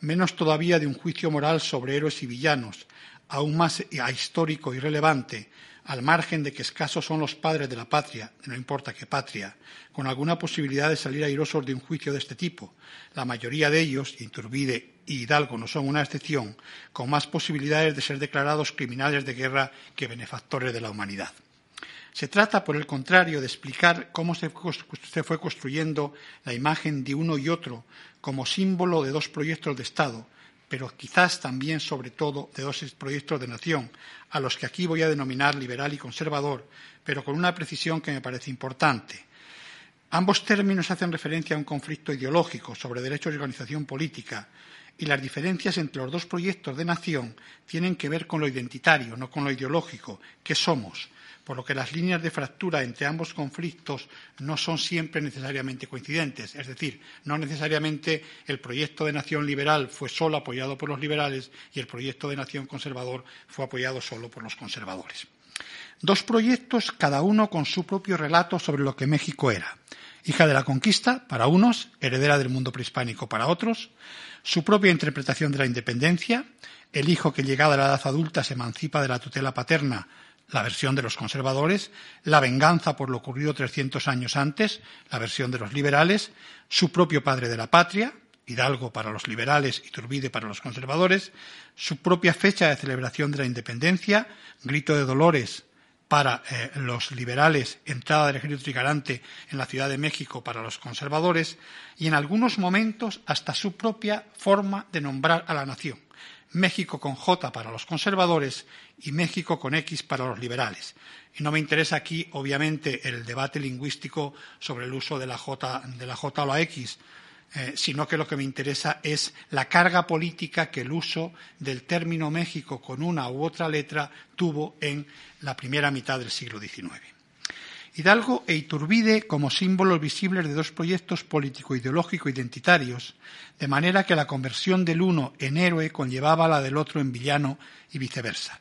menos 0.01 0.35
todavía 0.35 0.81
de 0.81 0.89
un 0.89 0.95
juicio 0.95 1.31
moral 1.31 1.61
sobre 1.61 1.95
héroes 1.95 2.21
y 2.25 2.27
villanos, 2.27 2.89
aún 3.29 3.57
más 3.57 3.85
histórico 3.93 4.75
y 4.75 4.81
relevante 4.81 5.51
al 5.87 6.03
margen 6.03 6.43
de 6.43 6.53
que 6.53 6.63
escasos 6.63 7.05
son 7.05 7.21
los 7.21 7.35
padres 7.35 7.69
de 7.69 7.77
la 7.77 7.89
patria, 7.89 8.33
no 8.47 8.57
importa 8.57 8.93
qué 8.93 9.07
patria, 9.07 9.57
con 9.93 10.07
alguna 10.07 10.39
posibilidad 10.39 10.89
de 10.89 10.97
salir 10.97 11.23
airosos 11.23 11.65
de 11.65 11.75
un 11.75 11.81
juicio 11.81 12.13
de 12.13 12.19
este 12.19 12.35
tipo. 12.35 12.75
La 13.15 13.25
mayoría 13.25 13.71
de 13.71 13.81
ellos, 13.81 14.21
Iturbide 14.21 14.95
y 15.07 15.23
Hidalgo 15.23 15.57
no 15.57 15.69
son 15.69 15.87
una 15.87 16.03
excepción, 16.03 16.57
con 16.93 17.09
más 17.09 17.29
posibilidades 17.29 17.95
de 17.95 18.03
ser 18.03 18.19
declarados 18.19 18.73
criminales 18.73 19.25
de 19.25 19.35
guerra 19.35 19.71
que 19.95 20.09
benefactores 20.09 20.73
de 20.73 20.81
la 20.81 20.91
humanidad. 20.91 21.33
Se 22.13 22.27
trata, 22.27 22.65
por 22.65 22.77
el 22.77 22.87
contrario, 22.87 23.41
de 23.41 23.47
explicar 23.47 24.11
cómo 24.11 24.35
se 24.35 24.51
fue 24.51 25.39
construyendo 25.39 26.15
la 26.45 26.55
imagen 26.55 27.05
de 27.05 27.15
uno 27.15 27.39
y 27.39 27.49
otro 27.49 27.85
como 28.21 28.45
símbolo 28.45 29.05
de 29.05 29.11
dos 29.11 29.29
proyectos 29.29 29.77
de 29.77 29.85
Estado, 29.85 30.27
pero 30.69 30.93
quizás 30.97 31.41
también, 31.41 31.81
sobre 31.81 32.11
todo, 32.11 32.51
de 32.55 32.63
dos 32.63 32.85
proyectos 32.99 33.41
de 33.41 33.49
nación, 33.49 33.91
a 34.31 34.41
los 34.41 34.57
que 34.57 34.67
aquí 34.67 34.87
voy 34.87 35.03
a 35.03 35.09
denominar 35.09 35.55
liberal 35.55 35.93
y 35.93 35.99
conservador, 35.99 36.69
pero 37.05 37.25
con 37.25 37.37
una 37.37 37.55
precisión 37.55 38.01
que 38.01 38.13
me 38.13 38.21
parece 38.21 38.51
importante. 38.51 39.25
Ambos 40.11 40.45
términos 40.45 40.91
hacen 40.91 41.13
referencia 41.13 41.55
a 41.55 41.59
un 41.59 41.65
conflicto 41.65 42.13
ideológico 42.13 42.75
sobre 42.75 43.01
derechos 43.01 43.33
y 43.33 43.37
organización 43.37 43.85
política, 43.85 44.49
y 44.99 45.07
las 45.07 45.21
diferencias 45.21 45.77
entre 45.79 46.03
los 46.03 46.11
dos 46.11 46.27
proyectos 46.27 46.77
de 46.77 46.85
nación 46.85 47.37
tienen 47.67 47.97
que 47.97 48.09
ver 48.09 48.27
con 48.27 48.41
lo 48.41 48.49
identitario, 48.49 49.17
no 49.17 49.31
con 49.31 49.45
lo 49.45 49.51
ideológico, 49.51 50.21
¿Qué 50.43 50.55
somos, 50.55 51.09
por 51.47 51.57
lo 51.57 51.65
que 51.65 51.77
las 51.77 51.93
líneas 51.93 52.21
de 52.21 52.33
fractura 52.33 52.83
entre 52.83 53.07
ambos 53.07 53.33
conflictos 53.33 54.09
no 54.41 54.57
son 54.57 54.79
siempre 54.79 55.23
necesariamente 55.23 55.87
coincidentes. 55.87 56.57
Es 56.57 56.67
decir, 56.67 57.01
no 57.23 57.39
necesariamente 57.39 58.25
el 58.49 58.59
proyecto 58.59 59.05
de 59.05 59.13
nación 59.13 59.47
liberal 59.47 59.87
fue 59.89 60.09
solo 60.09 60.39
apoyado 60.39 60.77
por 60.77 60.89
los 60.89 60.99
liberales 60.99 61.53
y 61.73 61.79
el 61.79 61.87
proyecto 61.87 62.29
de 62.29 62.35
nación 62.35 62.67
conservador 62.67 63.23
fue 63.47 63.65
apoyado 63.65 64.01
solo 64.01 64.29
por 64.29 64.43
los 64.43 64.57
conservadores. 64.57 65.29
Dos 66.03 66.25
proyectos, 66.25 66.91
cada 66.91 67.23
uno 67.23 67.49
con 67.49 67.65
su 67.65 67.87
propio 67.87 68.17
relato 68.17 68.59
sobre 68.59 68.83
lo 68.83 68.97
que 68.97 69.07
México 69.07 69.53
era. 69.53 69.79
Hija 70.25 70.49
de 70.49 70.55
la 70.55 70.65
conquista, 70.65 71.29
para 71.29 71.47
unos, 71.47 71.91
heredera 72.01 72.39
del 72.39 72.49
mundo 72.49 72.73
prehispánico 72.73 73.29
para 73.29 73.47
otros, 73.47 73.91
su 74.43 74.65
propia 74.65 74.91
interpretación 74.91 75.53
de 75.53 75.59
la 75.59 75.67
independencia, 75.67 76.45
el 76.93 77.09
hijo 77.09 77.33
que 77.33 77.45
llegada 77.45 77.75
a 77.75 77.77
la 77.77 77.87
edad 77.87 78.01
adulta 78.03 78.43
se 78.43 78.55
emancipa 78.55 79.01
de 79.01 79.09
la 79.09 79.21
tutela 79.21 79.55
paterna, 79.55 80.09
la 80.49 80.63
versión 80.63 80.95
de 80.95 81.03
los 81.03 81.17
conservadores, 81.17 81.91
la 82.23 82.41
venganza 82.41 82.97
por 82.97 83.11
lo 83.11 83.19
ocurrido 83.19 83.55
300 83.55 84.07
años 84.09 84.37
antes, 84.37 84.81
la 85.11 85.19
versión 85.19 85.51
de 85.51 85.59
los 85.59 85.73
liberales, 85.73 86.31
su 86.69 86.93
propio 86.93 87.25
padre 87.25 87.49
de 87.49 87.57
la 87.57 87.71
patria, 87.71 88.13
Hidalgo 88.47 88.93
para 88.93 89.11
los 89.11 89.27
liberales 89.27 89.83
y 89.85 89.91
Turbide 89.91 90.31
para 90.31 90.47
los 90.47 90.61
conservadores, 90.61 91.33
su 91.75 91.97
propia 91.97 92.33
fecha 92.33 92.69
de 92.69 92.77
celebración 92.77 93.33
de 93.33 93.39
la 93.39 93.45
independencia, 93.45 94.29
grito 94.63 94.95
de 94.95 95.05
dolores 95.05 95.65
para 96.07 96.45
eh, 96.51 96.71
los 96.77 97.11
liberales, 97.11 97.81
entrada 97.85 98.29
del 98.29 98.37
ejército 98.37 98.63
trigarante 98.63 99.23
en 99.51 99.59
la 99.59 99.67
Ciudad 99.67 99.89
de 99.89 99.99
México 99.99 100.45
para 100.45 100.63
los 100.63 100.79
conservadores, 100.79 101.59
y 101.99 102.07
en 102.07 102.15
algunos 102.15 102.59
momentos 102.59 103.21
hasta 103.27 103.55
su 103.55 103.77
propia 103.77 104.25
forma 104.37 104.87
de 104.93 105.01
nombrar 105.01 105.45
a 105.49 105.55
la 105.55 105.67
nación. 105.67 105.99
México 106.57 106.99
con 106.99 107.15
J 107.15 107.53
para 107.53 107.71
los 107.71 107.85
conservadores 107.85 108.67
y 108.99 109.13
México 109.13 109.59
con 109.59 109.75
X 109.75 110.03
para 110.03 110.27
los 110.27 110.39
liberales. 110.39 110.95
Y 111.39 111.43
no 111.43 111.53
me 111.53 111.59
interesa 111.59 111.97
aquí, 111.97 112.29
obviamente, 112.33 113.07
el 113.07 113.27
debate 113.27 113.61
lingüístico 113.61 114.33
sobre 114.59 114.87
el 114.87 114.95
uso 114.95 115.19
de 115.19 115.27
la 115.27 115.37
J, 115.37 115.83
de 115.99 116.07
la 116.07 116.15
o 116.15 116.47
la 116.47 116.61
X, 116.63 116.99
eh, 117.55 117.75
sino 117.77 118.09
que 118.09 118.17
lo 118.17 118.27
que 118.27 118.37
me 118.37 118.43
interesa 118.43 119.01
es 119.03 119.35
la 119.51 119.67
carga 119.69 120.07
política 120.07 120.71
que 120.71 120.81
el 120.81 120.93
uso 120.93 121.33
del 121.59 121.83
término 121.83 122.31
México 122.31 122.81
con 122.81 123.03
una 123.03 123.29
u 123.29 123.45
otra 123.45 123.69
letra 123.69 124.11
tuvo 124.35 124.77
en 124.81 125.07
la 125.43 125.57
primera 125.57 125.91
mitad 125.91 126.19
del 126.19 126.31
siglo 126.31 126.59
XIX. 126.59 127.16
Hidalgo 127.97 128.45
e 128.45 128.53
Iturbide 128.53 129.25
como 129.25 129.49
símbolos 129.49 129.97
visibles 129.97 130.45
de 130.45 130.53
dos 130.53 130.69
proyectos 130.69 131.25
político-ideológico-identitarios, 131.25 133.17
de 133.59 133.69
manera 133.73 134.05
que 134.05 134.15
la 134.15 134.27
conversión 134.27 134.85
del 134.85 135.01
uno 135.01 135.33
en 135.41 135.57
héroe 135.57 135.89
conllevaba 135.89 136.47
la 136.47 136.61
del 136.61 136.77
otro 136.77 137.01
en 137.01 137.11
villano 137.11 137.59
y 137.91 137.97
viceversa. 137.97 138.61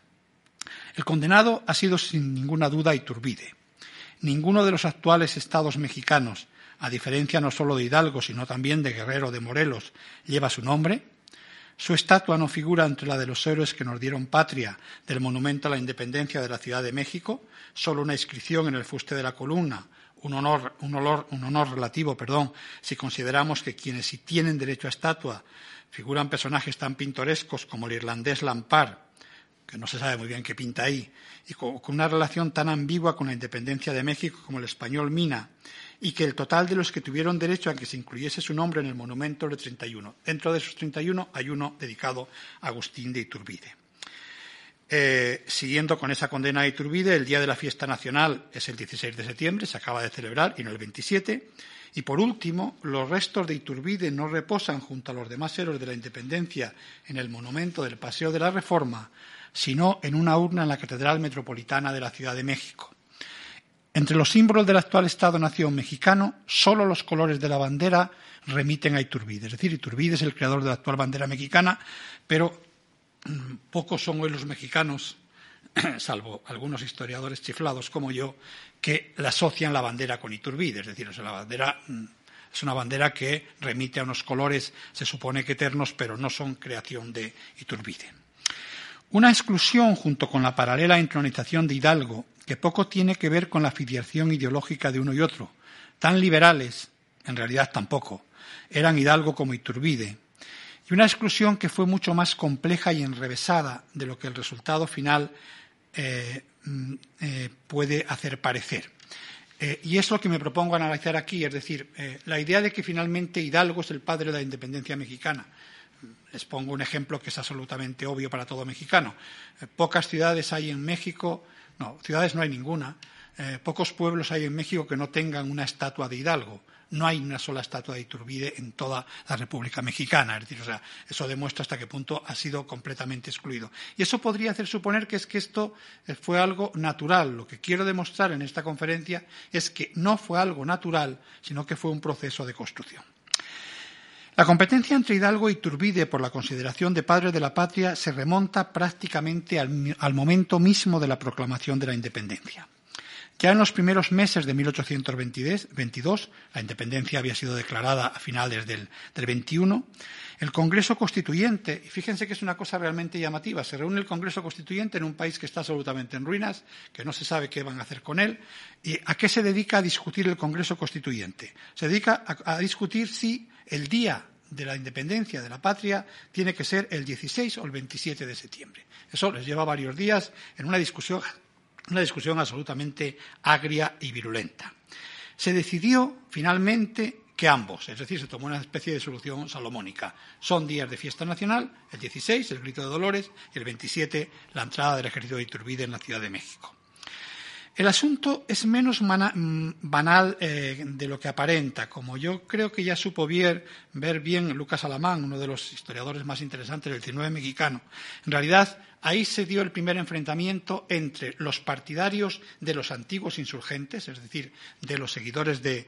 El 0.95 1.03
condenado 1.03 1.63
ha 1.67 1.73
sido 1.73 1.97
sin 1.97 2.33
ninguna 2.33 2.69
duda 2.69 2.95
Iturbide. 2.95 3.53
Ninguno 4.21 4.63
de 4.63 4.71
los 4.71 4.85
actuales 4.85 5.35
estados 5.35 5.75
mexicanos, 5.75 6.47
a 6.79 6.89
diferencia 6.89 7.41
no 7.41 7.51
solo 7.51 7.75
de 7.75 7.83
Hidalgo, 7.83 8.21
sino 8.21 8.45
también 8.45 8.83
de 8.83 8.93
Guerrero 8.93 9.31
de 9.31 9.41
Morelos, 9.41 9.91
lleva 10.25 10.49
su 10.49 10.61
nombre, 10.61 11.03
su 11.77 11.93
estatua 11.93 12.37
no 12.37 12.47
figura 12.47 12.85
entre 12.85 13.07
la 13.07 13.17
de 13.17 13.27
los 13.27 13.45
héroes 13.47 13.73
que 13.73 13.83
nos 13.83 13.99
dieron 13.99 14.27
patria 14.27 14.77
del 15.05 15.19
Monumento 15.19 15.67
a 15.67 15.71
la 15.71 15.77
Independencia 15.77 16.41
de 16.41 16.49
la 16.49 16.57
Ciudad 16.57 16.81
de 16.81 16.91
México, 16.91 17.43
solo 17.73 18.01
una 18.01 18.13
inscripción 18.13 18.67
en 18.67 18.75
el 18.75 18.85
fuste 18.85 19.15
de 19.15 19.23
la 19.23 19.33
columna, 19.33 19.85
un 20.21 20.33
honor, 20.33 20.75
un 20.81 20.95
honor 20.95 21.71
relativo, 21.71 22.15
perdón, 22.15 22.53
si 22.81 22.95
consideramos 22.95 23.61
que 23.61 23.75
quienes 23.75 24.07
sí 24.07 24.19
tienen 24.19 24.57
derecho 24.57 24.87
a 24.87 24.89
estatua 24.89 25.43
figuran 25.91 26.29
personajes 26.29 26.77
tan 26.77 26.95
pintorescos 26.95 27.65
como 27.65 27.87
el 27.87 27.93
irlandés 27.93 28.41
Lampard, 28.41 28.97
que 29.65 29.77
no 29.77 29.87
se 29.87 29.99
sabe 29.99 30.17
muy 30.17 30.27
bien 30.27 30.43
qué 30.43 30.55
pinta 30.55 30.83
ahí, 30.83 31.11
y 31.47 31.53
con 31.53 31.79
una 31.87 32.07
relación 32.07 32.51
tan 32.51 32.69
ambigua 32.69 33.15
con 33.15 33.27
la 33.27 33.33
independencia 33.33 33.93
de 33.93 34.03
México 34.03 34.39
como 34.45 34.59
el 34.59 34.65
español 34.65 35.11
Mina, 35.11 35.49
y 36.01 36.11
que 36.11 36.23
el 36.23 36.35
total 36.35 36.67
de 36.67 36.75
los 36.75 36.91
que 36.91 37.01
tuvieron 37.01 37.39
derecho 37.39 37.69
a 37.69 37.75
que 37.75 37.85
se 37.85 37.97
incluyese 37.97 38.41
su 38.41 38.53
nombre 38.53 38.81
en 38.81 38.87
el 38.87 38.95
monumento 38.95 39.47
de 39.47 39.57
31. 39.57 40.15
Dentro 40.25 40.51
de 40.51 40.59
esos 40.59 40.75
31 40.75 41.29
hay 41.33 41.49
uno 41.49 41.75
dedicado 41.79 42.29
a 42.61 42.67
Agustín 42.67 43.13
de 43.13 43.21
Iturbide. 43.21 43.75
Eh, 44.87 45.43
siguiendo 45.47 45.97
con 45.97 46.11
esa 46.11 46.27
condena 46.27 46.61
a 46.61 46.67
Iturbide, 46.67 47.15
el 47.15 47.25
día 47.25 47.39
de 47.39 47.47
la 47.47 47.55
fiesta 47.55 47.87
nacional 47.87 48.45
es 48.53 48.69
el 48.69 48.75
16 48.75 49.17
de 49.17 49.23
septiembre, 49.23 49.65
se 49.65 49.77
acaba 49.77 50.03
de 50.03 50.09
celebrar, 50.09 50.53
y 50.57 50.63
no 50.63 50.69
el 50.69 50.77
27. 50.77 51.49
Y 51.95 52.01
por 52.01 52.19
último, 52.19 52.77
los 52.83 53.09
restos 53.09 53.47
de 53.47 53.55
Iturbide 53.55 54.11
no 54.11 54.27
reposan 54.27 54.81
junto 54.81 55.11
a 55.11 55.15
los 55.15 55.29
demás 55.29 55.57
héroes 55.57 55.79
de 55.79 55.85
la 55.85 55.93
independencia 55.93 56.73
en 57.07 57.17
el 57.17 57.29
monumento 57.29 57.83
del 57.83 57.97
Paseo 57.97 58.31
de 58.31 58.39
la 58.39 58.51
Reforma, 58.51 59.09
sino 59.53 59.99
en 60.03 60.13
una 60.13 60.37
urna 60.37 60.63
en 60.63 60.69
la 60.69 60.77
Catedral 60.77 61.19
Metropolitana 61.19 61.93
de 61.93 62.01
la 62.01 62.11
Ciudad 62.11 62.35
de 62.35 62.43
México. 62.43 62.94
Entre 63.95 64.17
los 64.17 64.29
símbolos 64.29 64.67
del 64.67 64.75
actual 64.75 65.05
Estado-nación 65.05 65.73
mexicano, 65.73 66.35
solo 66.45 66.83
los 66.83 67.05
colores 67.05 67.39
de 67.39 67.47
la 67.47 67.55
bandera 67.55 68.11
remiten 68.45 68.93
a 68.97 68.99
Iturbide. 68.99 69.45
Es 69.45 69.53
decir, 69.53 69.71
Iturbide 69.71 70.15
es 70.15 70.21
el 70.21 70.35
creador 70.35 70.59
de 70.59 70.67
la 70.67 70.73
actual 70.73 70.97
bandera 70.97 71.27
mexicana, 71.27 71.79
pero 72.27 72.61
mm, 73.23 73.55
pocos 73.71 74.03
son 74.03 74.19
hoy 74.19 74.29
los 74.29 74.45
mexicanos, 74.45 75.15
salvo 75.97 76.43
algunos 76.47 76.81
historiadores 76.81 77.41
chiflados 77.41 77.89
como 77.89 78.11
yo, 78.11 78.35
que 78.81 79.13
la 79.15 79.29
asocian 79.29 79.71
la 79.71 79.79
bandera 79.79 80.19
con 80.19 80.33
Iturbide. 80.33 80.81
Es 80.81 80.87
decir, 80.87 81.17
la 81.17 81.31
bandera 81.31 81.79
mm, 81.87 82.03
es 82.53 82.63
una 82.63 82.73
bandera 82.73 83.13
que 83.13 83.47
remite 83.61 84.01
a 84.01 84.03
unos 84.03 84.23
colores, 84.23 84.73
se 84.91 85.05
supone 85.05 85.45
que 85.45 85.53
eternos, 85.53 85.93
pero 85.93 86.17
no 86.17 86.29
son 86.29 86.55
creación 86.55 87.13
de 87.13 87.33
Iturbide. 87.61 88.11
Una 89.11 89.29
exclusión 89.29 89.95
junto 89.95 90.29
con 90.29 90.43
la 90.43 90.53
paralela 90.53 90.99
entronización 90.99 91.65
de 91.65 91.75
Hidalgo 91.75 92.25
que 92.45 92.57
poco 92.57 92.87
tiene 92.87 93.15
que 93.15 93.29
ver 93.29 93.49
con 93.49 93.63
la 93.63 93.71
filiación 93.71 94.31
ideológica 94.31 94.91
de 94.91 94.99
uno 94.99 95.13
y 95.13 95.21
otro. 95.21 95.51
Tan 95.99 96.19
liberales, 96.19 96.89
en 97.25 97.35
realidad 97.35 97.71
tampoco, 97.73 98.23
eran 98.69 98.97
Hidalgo 98.97 99.33
como 99.33 99.53
Iturbide, 99.53 100.17
y 100.87 100.93
una 100.93 101.05
exclusión 101.05 101.57
que 101.57 101.69
fue 101.69 101.85
mucho 101.85 102.13
más 102.13 102.35
compleja 102.35 102.93
y 102.93 103.01
enrevesada 103.01 103.83
de 103.93 104.05
lo 104.05 104.19
que 104.19 104.27
el 104.27 104.35
resultado 104.35 104.85
final 104.85 105.31
eh, 105.95 106.43
mm, 106.63 106.93
eh, 107.21 107.49
puede 107.67 108.05
hacer 108.07 108.39
parecer. 108.39 108.91
Eh, 109.59 109.79
y 109.83 109.97
es 109.97 110.11
lo 110.11 110.19
que 110.19 110.29
me 110.29 110.37
propongo 110.37 110.75
analizar 110.75 111.15
aquí, 111.15 111.43
es 111.43 111.53
decir, 111.53 111.89
la 112.25 112.39
idea 112.39 112.61
de 112.61 112.71
que 112.71 112.83
finalmente 112.83 113.41
Hidalgo 113.41 113.81
es 113.81 113.89
el 113.89 114.01
padre 114.01 114.27
de 114.27 114.33
la 114.33 114.41
independencia 114.41 114.95
mexicana. 114.95 115.45
Les 116.33 116.43
pongo 116.45 116.73
un 116.73 116.81
ejemplo 116.81 117.19
que 117.19 117.29
es 117.29 117.37
absolutamente 117.37 118.05
obvio 118.05 118.29
para 118.29 118.45
todo 118.45 118.65
mexicano. 118.65 119.15
pocas 119.77 120.07
ciudades 120.07 120.51
hay 120.51 120.69
en 120.69 120.83
México 120.83 121.47
no, 121.79 121.97
ciudades 122.03 122.35
no 122.35 122.41
hay 122.41 122.49
ninguna. 122.49 122.95
Eh, 123.37 123.59
pocos 123.61 123.91
pueblos 123.91 124.31
hay 124.31 124.45
en 124.45 124.55
México 124.55 124.87
que 124.87 124.95
no 124.95 125.09
tengan 125.09 125.51
una 125.51 125.63
estatua 125.63 126.07
de 126.07 126.15
Hidalgo. 126.15 126.61
No 126.91 127.07
hay 127.07 127.17
una 127.17 127.39
sola 127.39 127.61
estatua 127.61 127.95
de 127.95 128.01
Iturbide 128.01 128.53
en 128.57 128.71
toda 128.71 129.05
la 129.27 129.35
República 129.35 129.81
Mexicana. 129.81 130.37
Es 130.37 130.41
decir, 130.41 130.61
o 130.61 130.65
sea, 130.65 130.81
eso 131.09 131.27
demuestra 131.27 131.63
hasta 131.63 131.77
qué 131.77 131.87
punto 131.87 132.23
ha 132.25 132.35
sido 132.35 132.65
completamente 132.65 133.29
excluido. 133.29 133.71
Y 133.97 134.03
eso 134.03 134.19
podría 134.19 134.51
hacer 134.51 134.67
suponer 134.67 135.07
que 135.07 135.15
es 135.15 135.27
que 135.27 135.39
esto 135.39 135.73
eh, 136.07 136.15
fue 136.15 136.39
algo 136.39 136.71
natural. 136.75 137.35
Lo 137.35 137.47
que 137.47 137.59
quiero 137.59 137.83
demostrar 137.83 138.31
en 138.31 138.41
esta 138.41 138.63
conferencia 138.63 139.25
es 139.51 139.69
que 139.69 139.91
no 139.95 140.17
fue 140.17 140.39
algo 140.39 140.63
natural, 140.63 141.19
sino 141.41 141.65
que 141.65 141.75
fue 141.75 141.91
un 141.91 141.99
proceso 141.99 142.45
de 142.45 142.53
construcción. 142.53 143.03
La 144.37 144.43
competencia 144.43 144.97
entre 144.97 145.15
Hidalgo 145.15 145.49
y 145.49 145.55
Turbide 145.55 146.07
por 146.07 146.19
la 146.19 146.29
consideración 146.29 146.93
de 146.93 147.03
padre 147.03 147.31
de 147.31 147.39
la 147.39 147.53
patria 147.53 147.95
se 147.95 148.11
remonta 148.11 148.73
prácticamente 148.73 149.61
al, 149.61 150.13
momento 150.13 150.59
mismo 150.59 150.99
de 150.99 151.07
la 151.07 151.17
proclamación 151.17 151.79
de 151.79 151.87
la 151.87 151.93
independencia. 151.93 152.67
Ya 153.39 153.51
en 153.51 153.57
los 153.57 153.71
primeros 153.71 154.11
meses 154.11 154.45
de 154.45 154.53
1822, 154.53 156.29
la 156.53 156.59
independencia 156.59 157.19
había 157.19 157.33
sido 157.33 157.55
declarada 157.55 158.07
a 158.07 158.19
finales 158.19 158.65
del, 158.65 158.89
del 159.13 159.25
21, 159.25 159.87
el 160.39 160.51
Congreso 160.51 160.97
Constituyente, 160.97 161.81
y 161.85 161.87
fíjense 161.87 162.27
que 162.27 162.33
es 162.33 162.41
una 162.41 162.57
cosa 162.57 162.77
realmente 162.77 163.17
llamativa, 163.17 163.63
se 163.63 163.77
reúne 163.77 163.99
el 163.99 164.05
Congreso 164.05 164.43
Constituyente 164.43 164.97
en 164.97 165.05
un 165.05 165.13
país 165.13 165.39
que 165.39 165.45
está 165.45 165.61
absolutamente 165.61 166.17
en 166.17 166.25
ruinas, 166.25 166.65
que 166.91 167.05
no 167.05 167.13
se 167.13 167.23
sabe 167.23 167.49
qué 167.49 167.63
van 167.63 167.79
a 167.79 167.83
hacer 167.83 168.01
con 168.01 168.19
él, 168.19 168.39
y 168.83 168.99
¿a 169.05 169.15
qué 169.15 169.29
se 169.29 169.43
dedica 169.43 169.77
a 169.77 169.81
discutir 169.81 170.27
el 170.27 170.35
Congreso 170.35 170.77
Constituyente? 170.77 171.53
Se 171.73 171.87
dedica 171.87 172.23
a, 172.25 172.55
a 172.55 172.57
discutir 172.59 173.07
si 173.07 173.47
el 173.67 173.87
día 173.87 174.25
de 174.49 174.65
la 174.65 174.75
independencia 174.75 175.41
de 175.41 175.49
la 175.49 175.61
patria 175.61 176.05
tiene 176.31 176.53
que 176.53 176.63
ser 176.63 176.87
el 176.91 177.03
16 177.03 177.57
o 177.57 177.65
el 177.65 177.71
27 177.71 178.25
de 178.25 178.35
septiembre. 178.35 178.85
Eso 179.11 179.31
les 179.31 179.45
lleva 179.45 179.65
varios 179.65 179.95
días 179.95 180.31
en 180.57 180.67
una 180.67 180.77
discusión, 180.77 181.21
una 181.89 182.01
discusión 182.01 182.39
absolutamente 182.39 183.17
agria 183.43 183.97
y 183.99 184.11
virulenta. 184.11 184.73
Se 185.35 185.51
decidió 185.51 186.23
finalmente 186.29 187.21
que 187.35 187.49
ambos, 187.49 187.89
es 187.89 187.99
decir, 187.99 188.19
se 188.19 188.27
tomó 188.27 188.45
una 188.45 188.61
especie 188.61 188.93
de 188.93 188.99
solución 188.99 189.49
salomónica. 189.49 190.15
Son 190.39 190.65
días 190.65 190.89
de 190.89 190.95
fiesta 190.95 191.25
nacional, 191.25 191.69
el 191.91 191.99
16, 191.99 192.51
el 192.51 192.59
grito 192.59 192.81
de 192.81 192.87
Dolores, 192.87 193.29
y 193.53 193.57
el 193.57 193.65
27, 193.65 194.29
la 194.53 194.63
entrada 194.63 194.95
del 194.95 195.07
ejército 195.07 195.35
de 195.35 195.43
Iturbide 195.43 195.83
en 195.83 195.91
la 195.91 195.99
Ciudad 195.99 196.21
de 196.21 196.29
México. 196.29 196.74
El 197.75 197.87
asunto 197.89 198.45
es 198.47 198.65
menos 198.65 199.01
mm, 199.01 199.69
banal 199.81 200.37
eh, 200.39 200.81
de 200.87 201.07
lo 201.09 201.19
que 201.19 201.27
aparenta, 201.27 201.89
como 201.89 202.15
yo 202.15 202.43
creo 202.43 202.71
que 202.71 202.85
ya 202.85 202.95
supo 202.95 203.27
ver, 203.27 203.65
bien 204.21 204.53
Lucas 204.53 204.85
Alamán, 204.85 205.25
uno 205.25 205.37
de 205.37 205.47
los 205.47 205.73
historiadores 205.73 206.23
más 206.23 206.39
interesantes 206.39 206.89
del 206.89 207.01
19 207.01 207.29
mexicano. 207.31 207.81
En 208.25 208.31
realidad, 208.31 208.77
ahí 209.01 209.25
se 209.25 209.45
dio 209.45 209.61
el 209.61 209.73
primer 209.73 209.97
enfrentamiento 209.97 210.85
entre 210.87 211.35
los 211.37 211.59
partidarios 211.59 212.39
de 212.61 212.75
los 212.75 212.91
antiguos 212.91 213.39
insurgentes, 213.39 214.07
es 214.07 214.21
decir, 214.21 214.53
de 214.79 214.97
los 214.97 215.11
seguidores 215.11 215.61
de, 215.61 215.85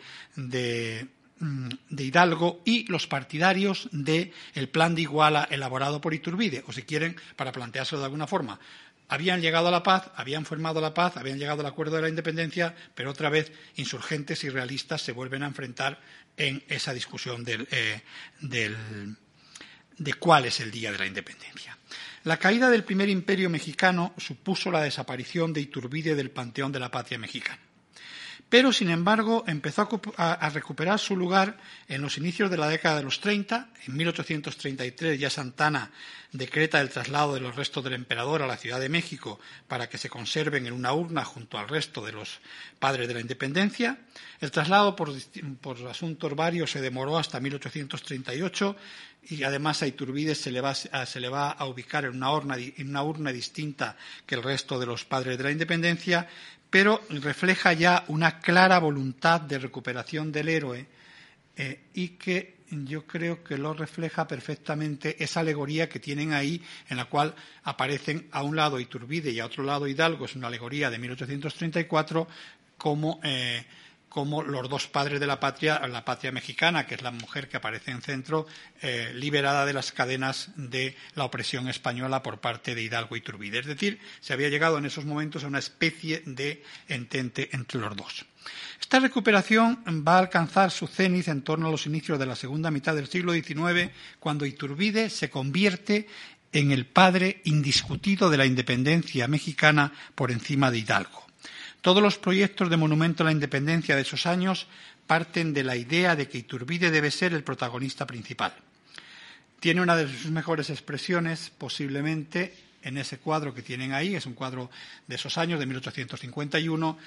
mm, 1.39 1.69
Hidalgo 1.97 2.63
y 2.65 2.85
los 2.91 3.07
partidarios 3.07 3.87
del 3.93 4.33
plan 4.73 4.93
de 4.93 5.03
Iguala 5.03 5.47
elaborado 5.49 6.01
por 6.01 6.13
Iturbide, 6.13 6.65
o 6.67 6.73
si 6.73 6.83
quieren, 6.83 7.15
para 7.37 7.53
planteárselo 7.53 7.99
de 8.01 8.05
alguna 8.05 8.27
forma, 8.27 8.59
habían 9.07 9.41
llegado 9.41 9.67
a 9.67 9.71
la 9.71 9.83
paz, 9.83 10.11
habían 10.15 10.45
formado 10.45 10.81
la 10.81 10.93
paz, 10.93 11.17
habían 11.17 11.39
llegado 11.39 11.61
al 11.61 11.67
acuerdo 11.67 11.95
de 11.95 12.03
la 12.03 12.09
independencia, 12.09 12.75
pero 12.95 13.11
otra 13.11 13.29
vez 13.29 13.51
insurgentes 13.75 14.43
y 14.43 14.49
realistas 14.49 15.01
se 15.01 15.11
vuelven 15.11 15.43
a 15.43 15.47
enfrentar 15.47 15.99
en 16.35 16.63
esa 16.67 16.93
discusión 16.93 17.45
eh, 17.47 18.01
de 18.41 20.13
cuál 20.15 20.45
es 20.45 20.59
el 20.59 20.71
día 20.71 20.91
de 20.91 20.97
la 20.97 21.05
independencia. 21.05 21.77
La 22.23 22.37
caída 22.37 22.69
del 22.69 22.83
primer 22.83 23.09
imperio 23.09 23.49
mexicano 23.49 24.13
supuso 24.17 24.71
la 24.71 24.81
desaparición 24.81 25.53
de 25.53 25.61
Iturbide 25.61 26.15
del 26.15 26.31
panteón 26.31 26.71
de 26.71 26.79
la 26.79 26.91
patria 26.91 27.17
mexicana 27.17 27.66
pero 28.49 28.71
sin 28.71 28.89
embargo 28.89 29.43
empezó 29.45 29.89
a, 30.15 30.49
recuperar 30.49 30.99
su 30.99 31.17
lugar 31.17 31.57
en 31.89 32.01
los 32.01 32.17
inicios 32.17 32.49
de 32.49 32.57
la 32.57 32.69
década 32.69 32.97
de 32.97 33.03
los 33.03 33.19
30. 33.19 33.69
En 33.85 33.97
1833 33.97 35.19
ya 35.19 35.29
Santana 35.29 35.91
decreta 36.31 36.79
el 36.79 36.89
traslado 36.89 37.33
de 37.33 37.41
los 37.41 37.55
restos 37.55 37.83
del 37.83 37.93
emperador 37.93 38.41
a 38.41 38.47
la 38.47 38.57
Ciudad 38.57 38.79
de 38.79 38.87
México 38.87 39.39
para 39.67 39.89
que 39.89 39.97
se 39.97 40.09
conserven 40.09 40.65
en 40.65 40.73
una 40.73 40.93
urna 40.93 41.25
junto 41.25 41.57
al 41.57 41.67
resto 41.67 42.05
de 42.05 42.13
los 42.13 42.39
padres 42.79 43.09
de 43.09 43.15
la 43.15 43.21
independencia. 43.21 43.97
El 44.39 44.51
traslado 44.51 44.95
por, 44.95 45.11
asuntos 45.89 46.35
varios 46.35 46.71
se 46.71 46.81
demoró 46.81 47.17
hasta 47.17 47.41
1838 47.41 48.75
y 49.29 49.43
además 49.43 49.81
a 49.81 49.87
Iturbide 49.87 50.35
se 50.35 50.51
le 50.51 50.61
va 50.61 50.71
a, 50.71 51.51
a 51.51 51.65
ubicar 51.65 52.05
en 52.05 52.23
una, 52.23 52.55
en 52.55 52.89
una 52.89 53.03
urna 53.03 53.31
distinta 53.33 53.97
que 54.25 54.35
el 54.35 54.43
resto 54.43 54.79
de 54.79 54.85
los 54.85 55.03
padres 55.03 55.37
de 55.37 55.43
la 55.43 55.51
independencia 55.51 56.29
pero 56.69 57.01
refleja 57.09 57.73
ya 57.73 58.03
una 58.07 58.39
clara 58.39 58.79
voluntad 58.79 59.41
de 59.41 59.59
recuperación 59.59 60.31
del 60.31 60.49
héroe 60.49 60.85
eh, 61.55 61.81
y 61.93 62.09
que 62.09 62.57
yo 62.69 63.05
creo 63.07 63.43
que 63.43 63.57
lo 63.57 63.73
refleja 63.73 64.27
perfectamente 64.27 65.23
esa 65.23 65.39
alegoría 65.39 65.87
que 65.87 65.99
tienen 65.99 66.33
ahí, 66.33 66.61
en 66.89 66.97
la 66.97 67.05
cual 67.05 67.33
aparecen 67.63 68.27
a 68.31 68.43
un 68.43 68.55
lado 68.55 68.79
Iturbide 68.79 69.31
y 69.31 69.39
a 69.39 69.45
otro 69.45 69.63
lado 69.63 69.87
Hidalgo, 69.87 70.25
es 70.25 70.35
una 70.35 70.47
alegoría 70.47 70.89
de 70.89 70.99
1834, 70.99 72.27
como 72.77 73.19
eh, 73.23 73.65
como 74.17 74.41
los 74.41 74.67
dos 74.67 74.87
padres 74.87 75.19
de 75.19 75.27
la 75.27 75.39
patria, 75.39 75.79
la 75.87 76.03
patria 76.03 76.31
mexicana, 76.31 76.87
que 76.87 76.95
es 76.95 77.03
la 77.03 77.11
mujer 77.11 77.47
que 77.47 77.57
aparece 77.57 77.91
en 77.91 78.01
centro, 78.01 78.47
eh, 78.81 79.11
liberada 79.13 79.63
de 79.63 79.73
las 79.73 79.91
cadenas 79.91 80.49
de 80.55 80.95
la 81.13 81.23
opresión 81.23 81.67
española 81.67 82.23
por 82.23 82.39
parte 82.39 82.73
de 82.73 82.81
Hidalgo 82.81 83.15
y 83.15 83.21
Turbide. 83.21 83.59
Es 83.59 83.67
decir, 83.67 83.99
se 84.19 84.33
había 84.33 84.49
llegado 84.49 84.79
en 84.79 84.87
esos 84.87 85.05
momentos 85.05 85.43
a 85.43 85.47
una 85.47 85.59
especie 85.59 86.23
de 86.25 86.63
entente 86.87 87.51
entre 87.51 87.79
los 87.79 87.95
dos. 87.95 88.25
Esta 88.81 88.99
recuperación 88.99 89.83
va 89.87 90.15
a 90.15 90.19
alcanzar 90.19 90.71
su 90.71 90.87
cénit 90.87 91.27
en 91.27 91.43
torno 91.43 91.67
a 91.67 91.71
los 91.71 91.85
inicios 91.85 92.17
de 92.17 92.25
la 92.25 92.35
segunda 92.35 92.71
mitad 92.71 92.95
del 92.95 93.09
siglo 93.09 93.33
XIX, 93.33 93.91
cuando 94.19 94.47
Iturbide 94.47 95.11
se 95.11 95.29
convierte 95.29 96.07
en 96.53 96.71
el 96.71 96.87
padre 96.87 97.41
indiscutido 97.43 98.31
de 98.31 98.37
la 98.37 98.47
independencia 98.47 99.27
mexicana 99.27 99.93
por 100.15 100.31
encima 100.31 100.71
de 100.71 100.79
Hidalgo. 100.79 101.26
Todos 101.81 102.03
los 102.03 102.17
proyectos 102.17 102.69
de 102.69 102.77
monumento 102.77 103.23
a 103.23 103.25
la 103.25 103.31
independencia 103.31 103.95
de 103.95 104.01
esos 104.01 104.25
años 104.25 104.67
parten 105.05 105.53
de 105.53 105.63
la 105.63 105.75
idea 105.75 106.15
de 106.15 106.27
que 106.27 106.39
Iturbide 106.39 106.91
debe 106.91 107.11
ser 107.11 107.33
el 107.33 107.43
protagonista 107.43 108.05
principal. 108.05 108.53
Tiene 109.59 109.81
una 109.81 109.95
de 109.95 110.07
sus 110.07 110.31
mejores 110.31 110.69
expresiones, 110.69 111.51
posiblemente, 111.57 112.53
en 112.83 112.97
ese 112.97 113.17
cuadro 113.17 113.53
que 113.53 113.61
tienen 113.61 113.93
ahí, 113.93 114.15
es 114.15 114.25
un 114.25 114.33
cuadro 114.33 114.69
de 115.07 115.15
esos 115.15 115.37
años, 115.37 115.59
de 115.59 115.65
1851, 115.65 116.97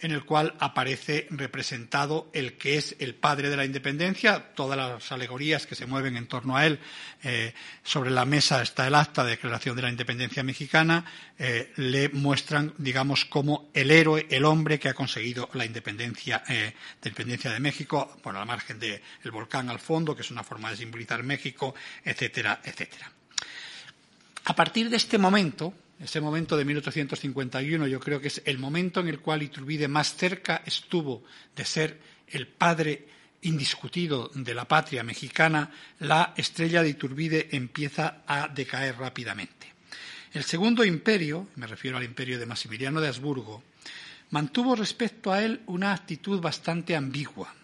en 0.00 0.10
el 0.10 0.24
cual 0.24 0.54
aparece 0.58 1.26
representado 1.30 2.28
el 2.32 2.54
que 2.54 2.76
es 2.76 2.96
el 2.98 3.14
padre 3.14 3.48
de 3.48 3.56
la 3.56 3.64
independencia, 3.64 4.52
todas 4.54 4.76
las 4.76 5.10
alegorías 5.10 5.66
que 5.66 5.74
se 5.74 5.86
mueven 5.86 6.16
en 6.16 6.26
torno 6.26 6.56
a 6.56 6.66
él. 6.66 6.78
Eh, 7.22 7.54
sobre 7.82 8.10
la 8.10 8.24
mesa 8.24 8.62
está 8.62 8.86
el 8.86 8.94
acta 8.94 9.24
de 9.24 9.30
declaración 9.30 9.74
de 9.74 9.82
la 9.82 9.90
independencia 9.90 10.42
mexicana, 10.42 11.04
eh, 11.38 11.72
le 11.76 12.10
muestran, 12.10 12.74
digamos, 12.78 13.24
como 13.24 13.70
el 13.72 13.90
héroe, 13.90 14.26
el 14.30 14.44
hombre 14.44 14.78
que 14.78 14.88
ha 14.88 14.94
conseguido 14.94 15.48
la 15.54 15.64
independencia, 15.64 16.42
eh, 16.48 16.74
de, 17.00 17.08
independencia 17.08 17.50
de 17.50 17.60
México, 17.60 18.18
por 18.22 18.34
la 18.34 18.44
margen 18.44 18.78
del 18.78 19.00
volcán 19.32 19.70
al 19.70 19.78
fondo, 19.78 20.14
que 20.14 20.22
es 20.22 20.30
una 20.30 20.44
forma 20.44 20.70
de 20.70 20.76
simbolizar 20.76 21.22
México, 21.22 21.74
etcétera, 22.04 22.60
etcétera. 22.62 23.10
A 24.44 24.54
partir 24.54 24.90
de 24.90 24.96
este 24.96 25.18
momento, 25.18 25.74
ese 25.98 26.20
momento 26.20 26.56
de 26.56 26.64
1851 26.64 27.86
yo 27.86 28.00
creo 28.00 28.20
que 28.20 28.28
es 28.28 28.42
el 28.44 28.58
momento 28.58 29.00
en 29.00 29.08
el 29.08 29.20
cual 29.20 29.42
Iturbide 29.42 29.88
más 29.88 30.14
cerca 30.14 30.62
estuvo 30.66 31.24
de 31.54 31.64
ser 31.64 31.98
el 32.28 32.46
padre 32.46 33.08
indiscutido 33.42 34.30
de 34.34 34.54
la 34.54 34.66
patria 34.66 35.02
mexicana, 35.02 35.70
la 36.00 36.34
estrella 36.36 36.82
de 36.82 36.90
Iturbide 36.90 37.48
empieza 37.52 38.22
a 38.26 38.48
decaer 38.48 38.98
rápidamente. 38.98 39.72
El 40.32 40.44
segundo 40.44 40.84
imperio, 40.84 41.48
me 41.56 41.66
refiero 41.66 41.96
al 41.96 42.04
imperio 42.04 42.38
de 42.38 42.46
Maximiliano 42.46 43.00
de 43.00 43.08
Habsburgo, 43.08 43.62
mantuvo 44.30 44.74
respecto 44.74 45.32
a 45.32 45.42
él 45.42 45.62
una 45.66 45.94
actitud 45.94 46.40
bastante 46.40 46.96
ambigua. 46.96 47.54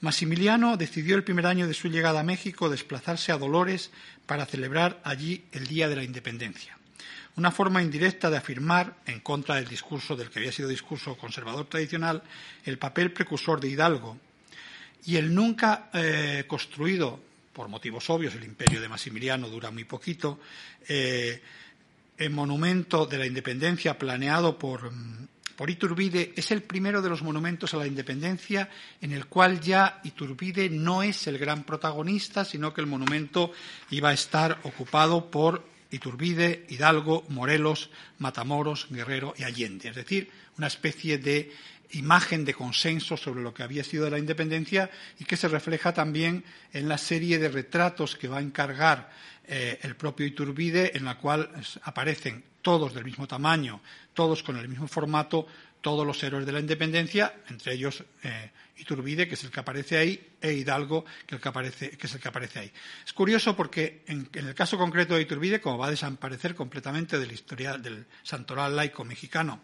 Maximiliano 0.00 0.76
decidió 0.76 1.16
el 1.16 1.24
primer 1.24 1.46
año 1.46 1.66
de 1.66 1.74
su 1.74 1.88
llegada 1.88 2.20
a 2.20 2.24
México 2.24 2.68
desplazarse 2.68 3.32
a 3.32 3.38
Dolores 3.38 3.90
para 4.26 4.44
celebrar 4.44 5.00
allí 5.02 5.44
el 5.52 5.66
Día 5.66 5.88
de 5.88 5.96
la 5.96 6.04
Independencia 6.04 6.76
una 7.36 7.50
forma 7.50 7.82
indirecta 7.82 8.30
de 8.30 8.38
afirmar, 8.38 8.96
en 9.06 9.20
contra 9.20 9.56
del 9.56 9.68
discurso 9.68 10.16
del 10.16 10.30
que 10.30 10.38
había 10.38 10.52
sido 10.52 10.68
discurso 10.68 11.16
conservador 11.16 11.66
tradicional, 11.66 12.22
el 12.64 12.78
papel 12.78 13.12
precursor 13.12 13.60
de 13.60 13.68
Hidalgo. 13.68 14.18
Y 15.04 15.16
el 15.16 15.34
nunca 15.34 15.90
eh, 15.92 16.44
construido, 16.46 17.20
por 17.52 17.68
motivos 17.68 18.08
obvios, 18.10 18.34
el 18.34 18.44
imperio 18.44 18.80
de 18.80 18.88
Maximiliano 18.88 19.48
dura 19.48 19.70
muy 19.70 19.84
poquito, 19.84 20.40
eh, 20.88 21.42
el 22.16 22.30
monumento 22.30 23.06
de 23.06 23.18
la 23.18 23.26
independencia 23.26 23.98
planeado 23.98 24.58
por, 24.58 24.90
por 25.56 25.70
Iturbide 25.70 26.32
es 26.36 26.50
el 26.50 26.62
primero 26.62 27.02
de 27.02 27.10
los 27.10 27.22
monumentos 27.22 27.74
a 27.74 27.78
la 27.78 27.86
independencia 27.86 28.70
en 29.00 29.12
el 29.12 29.26
cual 29.26 29.60
ya 29.60 30.00
Iturbide 30.04 30.70
no 30.70 31.02
es 31.02 31.26
el 31.26 31.38
gran 31.38 31.64
protagonista, 31.64 32.44
sino 32.44 32.72
que 32.72 32.80
el 32.80 32.86
monumento 32.86 33.52
iba 33.90 34.10
a 34.10 34.14
estar 34.14 34.60
ocupado 34.62 35.30
por 35.30 35.75
Iturbide, 35.96 36.66
Hidalgo, 36.68 37.24
Morelos, 37.28 37.90
Matamoros, 38.18 38.86
Guerrero 38.90 39.34
y 39.36 39.44
Allende. 39.44 39.88
Es 39.88 39.96
decir, 39.96 40.30
una 40.56 40.68
especie 40.68 41.18
de 41.18 41.52
imagen 41.92 42.44
de 42.44 42.54
consenso 42.54 43.16
sobre 43.16 43.42
lo 43.42 43.54
que 43.54 43.62
había 43.62 43.84
sido 43.84 44.10
la 44.10 44.18
independencia 44.18 44.90
y 45.18 45.24
que 45.24 45.36
se 45.36 45.48
refleja 45.48 45.92
también 45.92 46.44
en 46.72 46.88
la 46.88 46.98
serie 46.98 47.38
de 47.38 47.48
retratos 47.48 48.16
que 48.16 48.28
va 48.28 48.38
a 48.38 48.42
encargar 48.42 49.10
eh, 49.46 49.78
el 49.82 49.94
propio 49.96 50.26
Iturbide, 50.26 50.96
en 50.96 51.04
la 51.04 51.18
cual 51.18 51.50
aparecen 51.82 52.42
todos 52.62 52.94
del 52.94 53.04
mismo 53.04 53.28
tamaño, 53.28 53.80
todos 54.12 54.42
con 54.42 54.56
el 54.56 54.68
mismo 54.68 54.88
formato, 54.88 55.46
todos 55.86 56.04
los 56.04 56.20
héroes 56.24 56.44
de 56.44 56.50
la 56.50 56.58
independencia, 56.58 57.32
entre 57.48 57.74
ellos 57.74 58.02
eh, 58.24 58.50
Iturbide, 58.78 59.28
que 59.28 59.34
es 59.34 59.44
el 59.44 59.52
que 59.52 59.60
aparece 59.60 59.96
ahí, 59.96 60.20
e 60.40 60.52
Hidalgo, 60.52 61.04
que, 61.24 61.36
es 61.36 62.12
el 62.12 62.20
que 62.20 62.28
aparece 62.28 62.58
ahí. 62.58 62.72
Es 63.06 63.12
curioso 63.12 63.54
porque 63.54 64.02
en, 64.08 64.28
el 64.32 64.52
caso 64.52 64.78
concreto 64.78 65.14
de 65.14 65.22
Iturbide, 65.22 65.60
como 65.60 65.78
va 65.78 65.86
a 65.86 65.90
desaparecer 65.90 66.56
completamente 66.56 67.20
de 67.20 67.26
la 67.28 67.32
historia 67.32 67.78
del 67.78 68.04
santoral 68.24 68.74
laico 68.74 69.04
mexicano, 69.04 69.60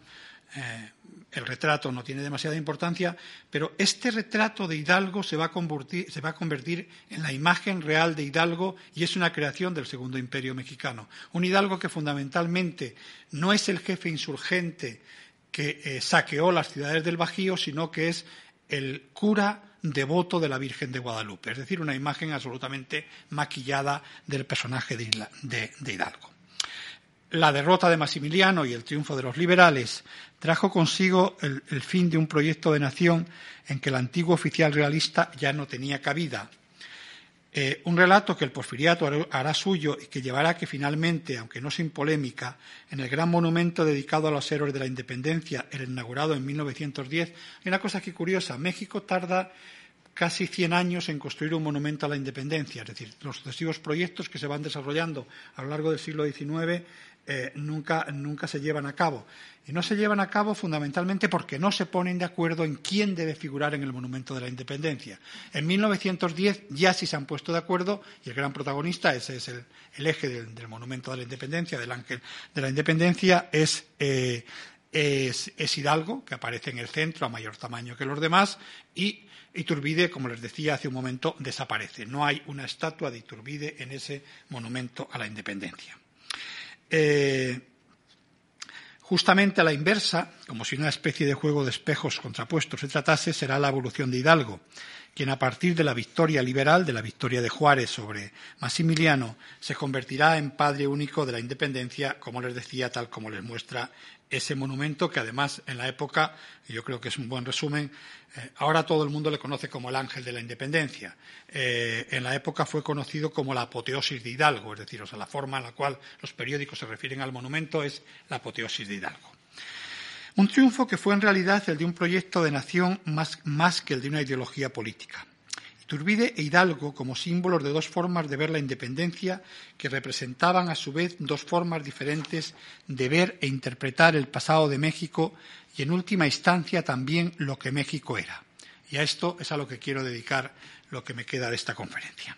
eh, 0.55 0.91
el 1.33 1.45
retrato 1.45 1.91
no 1.91 2.05
tiene 2.05 2.21
demasiada 2.21 2.55
importancia, 2.55 3.17
pero 3.49 3.73
este 3.77 4.09
retrato 4.09 4.65
de 4.65 4.77
Hidalgo 4.77 5.23
se 5.23 5.35
va, 5.35 5.45
a 5.45 5.51
convertir, 5.51 6.09
se 6.09 6.21
va 6.21 6.29
a 6.29 6.35
convertir 6.35 6.87
en 7.09 7.21
la 7.21 7.33
imagen 7.33 7.81
real 7.81 8.15
de 8.15 8.23
Hidalgo 8.23 8.77
y 8.95 9.03
es 9.03 9.17
una 9.17 9.33
creación 9.33 9.73
del 9.73 9.87
Segundo 9.87 10.17
Imperio 10.17 10.55
Mexicano. 10.55 11.09
Un 11.33 11.43
Hidalgo 11.43 11.79
que 11.79 11.89
fundamentalmente 11.89 12.95
no 13.31 13.51
es 13.51 13.67
el 13.67 13.79
jefe 13.79 14.07
insurgente 14.07 15.01
que 15.53 15.79
eh, 15.85 16.01
saqueó 16.01 16.51
las 16.51 16.73
ciudades 16.73 17.03
del 17.03 17.15
Bajío, 17.15 17.55
sino 17.55 17.91
que 17.91 18.09
es 18.09 18.25
el 18.67 19.03
cura 19.13 19.61
devoto 19.83 20.39
de 20.39 20.49
la 20.49 20.57
Virgen 20.57 20.91
de 20.91 20.99
Guadalupe, 20.99 21.51
es 21.51 21.57
decir, 21.59 21.79
una 21.79 21.93
imagen 21.93 22.31
absolutamente 22.31 23.05
maquillada 23.29 24.01
del 24.25 24.45
personaje 24.45 24.97
de, 24.97 25.71
Hidalgo. 25.85 26.31
La 27.29 27.51
derrota 27.51 27.89
de 27.89 27.97
Maximiliano 27.97 28.65
y 28.65 28.73
el 28.73 28.83
triunfo 28.83 29.15
de 29.15 29.23
los 29.23 29.37
liberales 29.37 30.03
trajo 30.39 30.71
consigo 30.71 31.37
el, 31.41 31.81
fin 31.81 32.09
de 32.09 32.17
un 32.17 32.27
proyecto 32.27 32.71
de 32.73 32.79
nación 32.79 33.27
en 33.67 33.79
que 33.79 33.89
el 33.89 33.95
antiguo 33.95 34.33
oficial 34.33 34.73
realista 34.73 35.31
ya 35.37 35.53
no 35.53 35.67
tenía 35.67 36.01
cabida 36.01 36.49
eh, 37.55 37.81
un 37.85 37.95
relato 37.95 38.35
que 38.35 38.45
el 38.45 38.51
porfiriato 38.51 39.07
hará 39.29 39.53
suyo 39.53 39.95
y 40.01 40.07
que 40.07 40.23
llevará 40.23 40.57
que 40.57 40.65
finalmente, 40.65 41.37
aunque 41.37 41.61
no 41.61 41.69
sin 41.69 41.91
polémica, 41.91 42.57
en 42.89 42.99
el 42.99 43.09
gran 43.09 43.29
monumento 43.29 43.85
dedicado 43.85 44.27
a 44.27 44.31
los 44.31 44.51
héroes 44.51 44.73
de 44.73 44.79
la 44.79 44.87
independencia, 44.87 45.67
el 45.71 45.83
inaugurado 45.83 46.33
en 46.33 46.43
1910, 46.43 47.29
hay 47.29 47.35
una 47.65 47.79
cosa 47.79 47.99
aquí 47.99 48.11
curiosa. 48.11 48.57
México 48.57 49.03
tarda 49.03 49.51
casi 50.15 50.47
100 50.47 50.73
años 50.73 51.09
en 51.09 51.19
construir 51.19 51.53
un 51.53 51.63
monumento 51.63 52.05
a 52.05 52.09
la 52.09 52.15
independencia, 52.15 52.81
es 52.81 52.87
decir, 52.87 53.13
los 53.21 53.37
sucesivos 53.37 53.79
proyectos 53.79 54.29
que 54.29 54.39
se 54.39 54.47
van 54.47 54.63
desarrollando 54.63 55.27
a 55.55 55.61
lo 55.61 55.69
largo 55.69 55.91
del 55.91 55.99
siglo 55.99 56.25
XIX 56.25 56.83
eh, 57.25 57.51
nunca, 57.55 58.05
nunca 58.11 58.47
se 58.47 58.59
llevan 58.59 58.85
a 58.85 58.93
cabo. 58.93 59.25
Y 59.65 59.71
no 59.71 59.81
se 59.81 59.95
llevan 59.95 60.19
a 60.19 60.29
cabo 60.29 60.55
fundamentalmente 60.55 61.29
porque 61.29 61.57
no 61.57 61.71
se 61.71 61.85
ponen 61.85 62.17
de 62.17 62.25
acuerdo 62.25 62.65
en 62.65 62.75
quién 62.75 63.15
debe 63.15 63.33
figurar 63.33 63.73
en 63.73 63.83
el 63.83 63.93
Monumento 63.93 64.35
de 64.35 64.41
la 64.41 64.49
Independencia. 64.49 65.19
En 65.53 65.65
1910 65.65 66.63
ya 66.69 66.93
sí 66.93 67.05
se 67.05 67.15
han 67.15 67.25
puesto 67.25 67.53
de 67.53 67.59
acuerdo 67.59 68.01
y 68.25 68.29
el 68.29 68.35
gran 68.35 68.51
protagonista, 68.51 69.15
ese 69.15 69.37
es 69.37 69.47
el, 69.47 69.65
eje 70.05 70.27
del, 70.27 70.67
Monumento 70.67 71.11
de 71.11 71.17
la 71.17 71.23
Independencia, 71.23 71.79
del 71.79 71.93
Ángel 71.93 72.21
de 72.53 72.61
la 72.61 72.67
Independencia, 72.67 73.47
es, 73.53 73.85
eh, 73.99 74.43
es, 74.91 75.53
es, 75.55 75.77
Hidalgo, 75.77 76.25
que 76.25 76.35
aparece 76.35 76.71
en 76.71 76.79
el 76.79 76.89
centro 76.89 77.25
a 77.25 77.29
mayor 77.29 77.55
tamaño 77.55 77.95
que 77.95 78.03
los 78.03 78.19
demás, 78.19 78.59
y 78.95 79.27
Iturbide, 79.53 80.09
como 80.09 80.27
les 80.27 80.41
decía 80.41 80.73
hace 80.73 80.89
un 80.89 80.95
momento, 80.95 81.35
desaparece. 81.39 82.05
No 82.05 82.25
hay 82.25 82.41
una 82.47 82.65
estatua 82.65 83.11
de 83.11 83.19
Iturbide 83.19 83.75
en 83.79 83.91
ese 83.91 84.23
Monumento 84.49 85.07
a 85.11 85.17
la 85.17 85.27
Independencia. 85.27 85.97
Eh, 86.95 87.59
justamente 89.01 89.61
a 89.61 89.63
la 89.63 89.73
inversa, 89.73 90.29
como 90.45 90.63
si 90.63 90.75
una 90.75 90.89
especie 90.89 91.25
de 91.25 91.33
juego 91.33 91.63
de 91.63 91.71
espejos 91.71 92.19
contrapuestos 92.19 92.81
se 92.81 92.87
tratase, 92.87 93.33
será 93.33 93.57
la 93.57 93.69
evolución 93.69 94.11
de 94.11 94.19
Hidalgo, 94.19 94.59
quien 95.15 95.29
a 95.29 95.39
partir 95.39 95.73
de 95.73 95.83
la 95.83 95.95
victoria 95.95 96.43
liberal, 96.43 96.85
de 96.85 96.93
la 96.93 97.01
victoria 97.01 97.41
de 97.41 97.49
Juárez 97.49 97.89
sobre 97.89 98.31
Maximiliano, 98.59 99.37
se 99.59 99.73
convertirá 99.73 100.37
en 100.37 100.51
padre 100.51 100.85
único 100.85 101.25
de 101.25 101.31
la 101.31 101.39
independencia, 101.39 102.19
como 102.19 102.43
les 102.43 102.53
decía, 102.53 102.91
tal 102.91 103.09
como 103.09 103.31
les 103.31 103.41
muestra 103.41 103.89
ese 104.33 104.55
monumento 104.55 105.09
que 105.09 105.19
además 105.19 105.61
en 105.67 105.77
la 105.77 105.87
época, 105.87 106.35
yo 106.67 106.83
creo 106.83 106.99
que 106.99 107.09
es 107.09 107.17
un 107.17 107.29
buen 107.29 107.45
resumen, 107.45 107.91
eh, 108.35 108.49
ahora 108.57 108.83
todo 108.83 109.03
el 109.03 109.09
mundo 109.09 109.29
le 109.29 109.37
conoce 109.37 109.69
como 109.69 109.89
el 109.89 109.95
ángel 109.95 110.23
de 110.23 110.31
la 110.31 110.39
independencia. 110.39 111.15
Eh, 111.47 112.07
en 112.09 112.23
la 112.23 112.33
época 112.33 112.65
fue 112.65 112.83
conocido 112.83 113.31
como 113.31 113.53
la 113.53 113.61
apoteosis 113.61 114.23
de 114.23 114.31
Hidalgo, 114.31 114.73
es 114.73 114.79
decir, 114.79 115.01
o 115.01 115.07
sea, 115.07 115.19
la 115.19 115.27
forma 115.27 115.57
en 115.57 115.63
la 115.63 115.71
cual 115.73 115.99
los 116.21 116.33
periódicos 116.33 116.79
se 116.79 116.85
refieren 116.85 117.21
al 117.21 117.31
monumento 117.31 117.83
es 117.83 118.01
la 118.29 118.37
apoteosis 118.37 118.87
de 118.87 118.95
Hidalgo. 118.95 119.31
Un 120.35 120.47
triunfo 120.47 120.87
que 120.87 120.97
fue 120.97 121.13
en 121.13 121.21
realidad 121.21 121.63
el 121.69 121.77
de 121.77 121.85
un 121.85 121.93
proyecto 121.93 122.43
de 122.43 122.49
nación 122.49 122.99
más 123.43 123.81
que 123.81 123.93
el 123.93 124.01
de 124.01 124.09
una 124.09 124.21
ideología 124.23 124.73
política. 124.73 125.27
Iturbide 125.93 126.33
e 126.33 126.41
Hidalgo 126.41 126.97
como 126.97 127.13
símbolos 127.13 127.61
de 127.61 127.69
dos 127.69 127.85
formas 127.85 128.25
de 128.25 128.33
ver 128.33 128.49
la 128.49 128.57
independencia 128.57 129.45
que 129.77 129.93
representaban 129.93 130.73
a 130.73 130.73
su 130.73 130.89
vez 130.89 131.21
dos 131.21 131.45
formas 131.45 131.85
diferentes 131.85 132.57
de 132.89 133.05
ver 133.13 133.37
e 133.41 133.45
interpretar 133.45 134.17
el 134.17 134.25
pasado 134.25 134.65
de 134.65 134.81
México 134.81 135.37
y 135.77 135.85
en 135.85 135.93
última 135.93 136.25
instancia 136.25 136.81
también 136.81 137.37
lo 137.37 137.61
que 137.61 137.69
México 137.69 138.17
era. 138.17 138.41
Y 138.89 138.97
a 138.97 139.05
esto 139.05 139.37
es 139.39 139.51
a 139.51 139.57
lo 139.57 139.67
que 139.69 139.77
quiero 139.77 140.03
dedicar 140.03 140.57
lo 140.89 141.03
que 141.03 141.13
me 141.13 141.29
queda 141.29 141.53
de 141.53 141.61
esta 141.61 141.77
conferencia. 141.77 142.35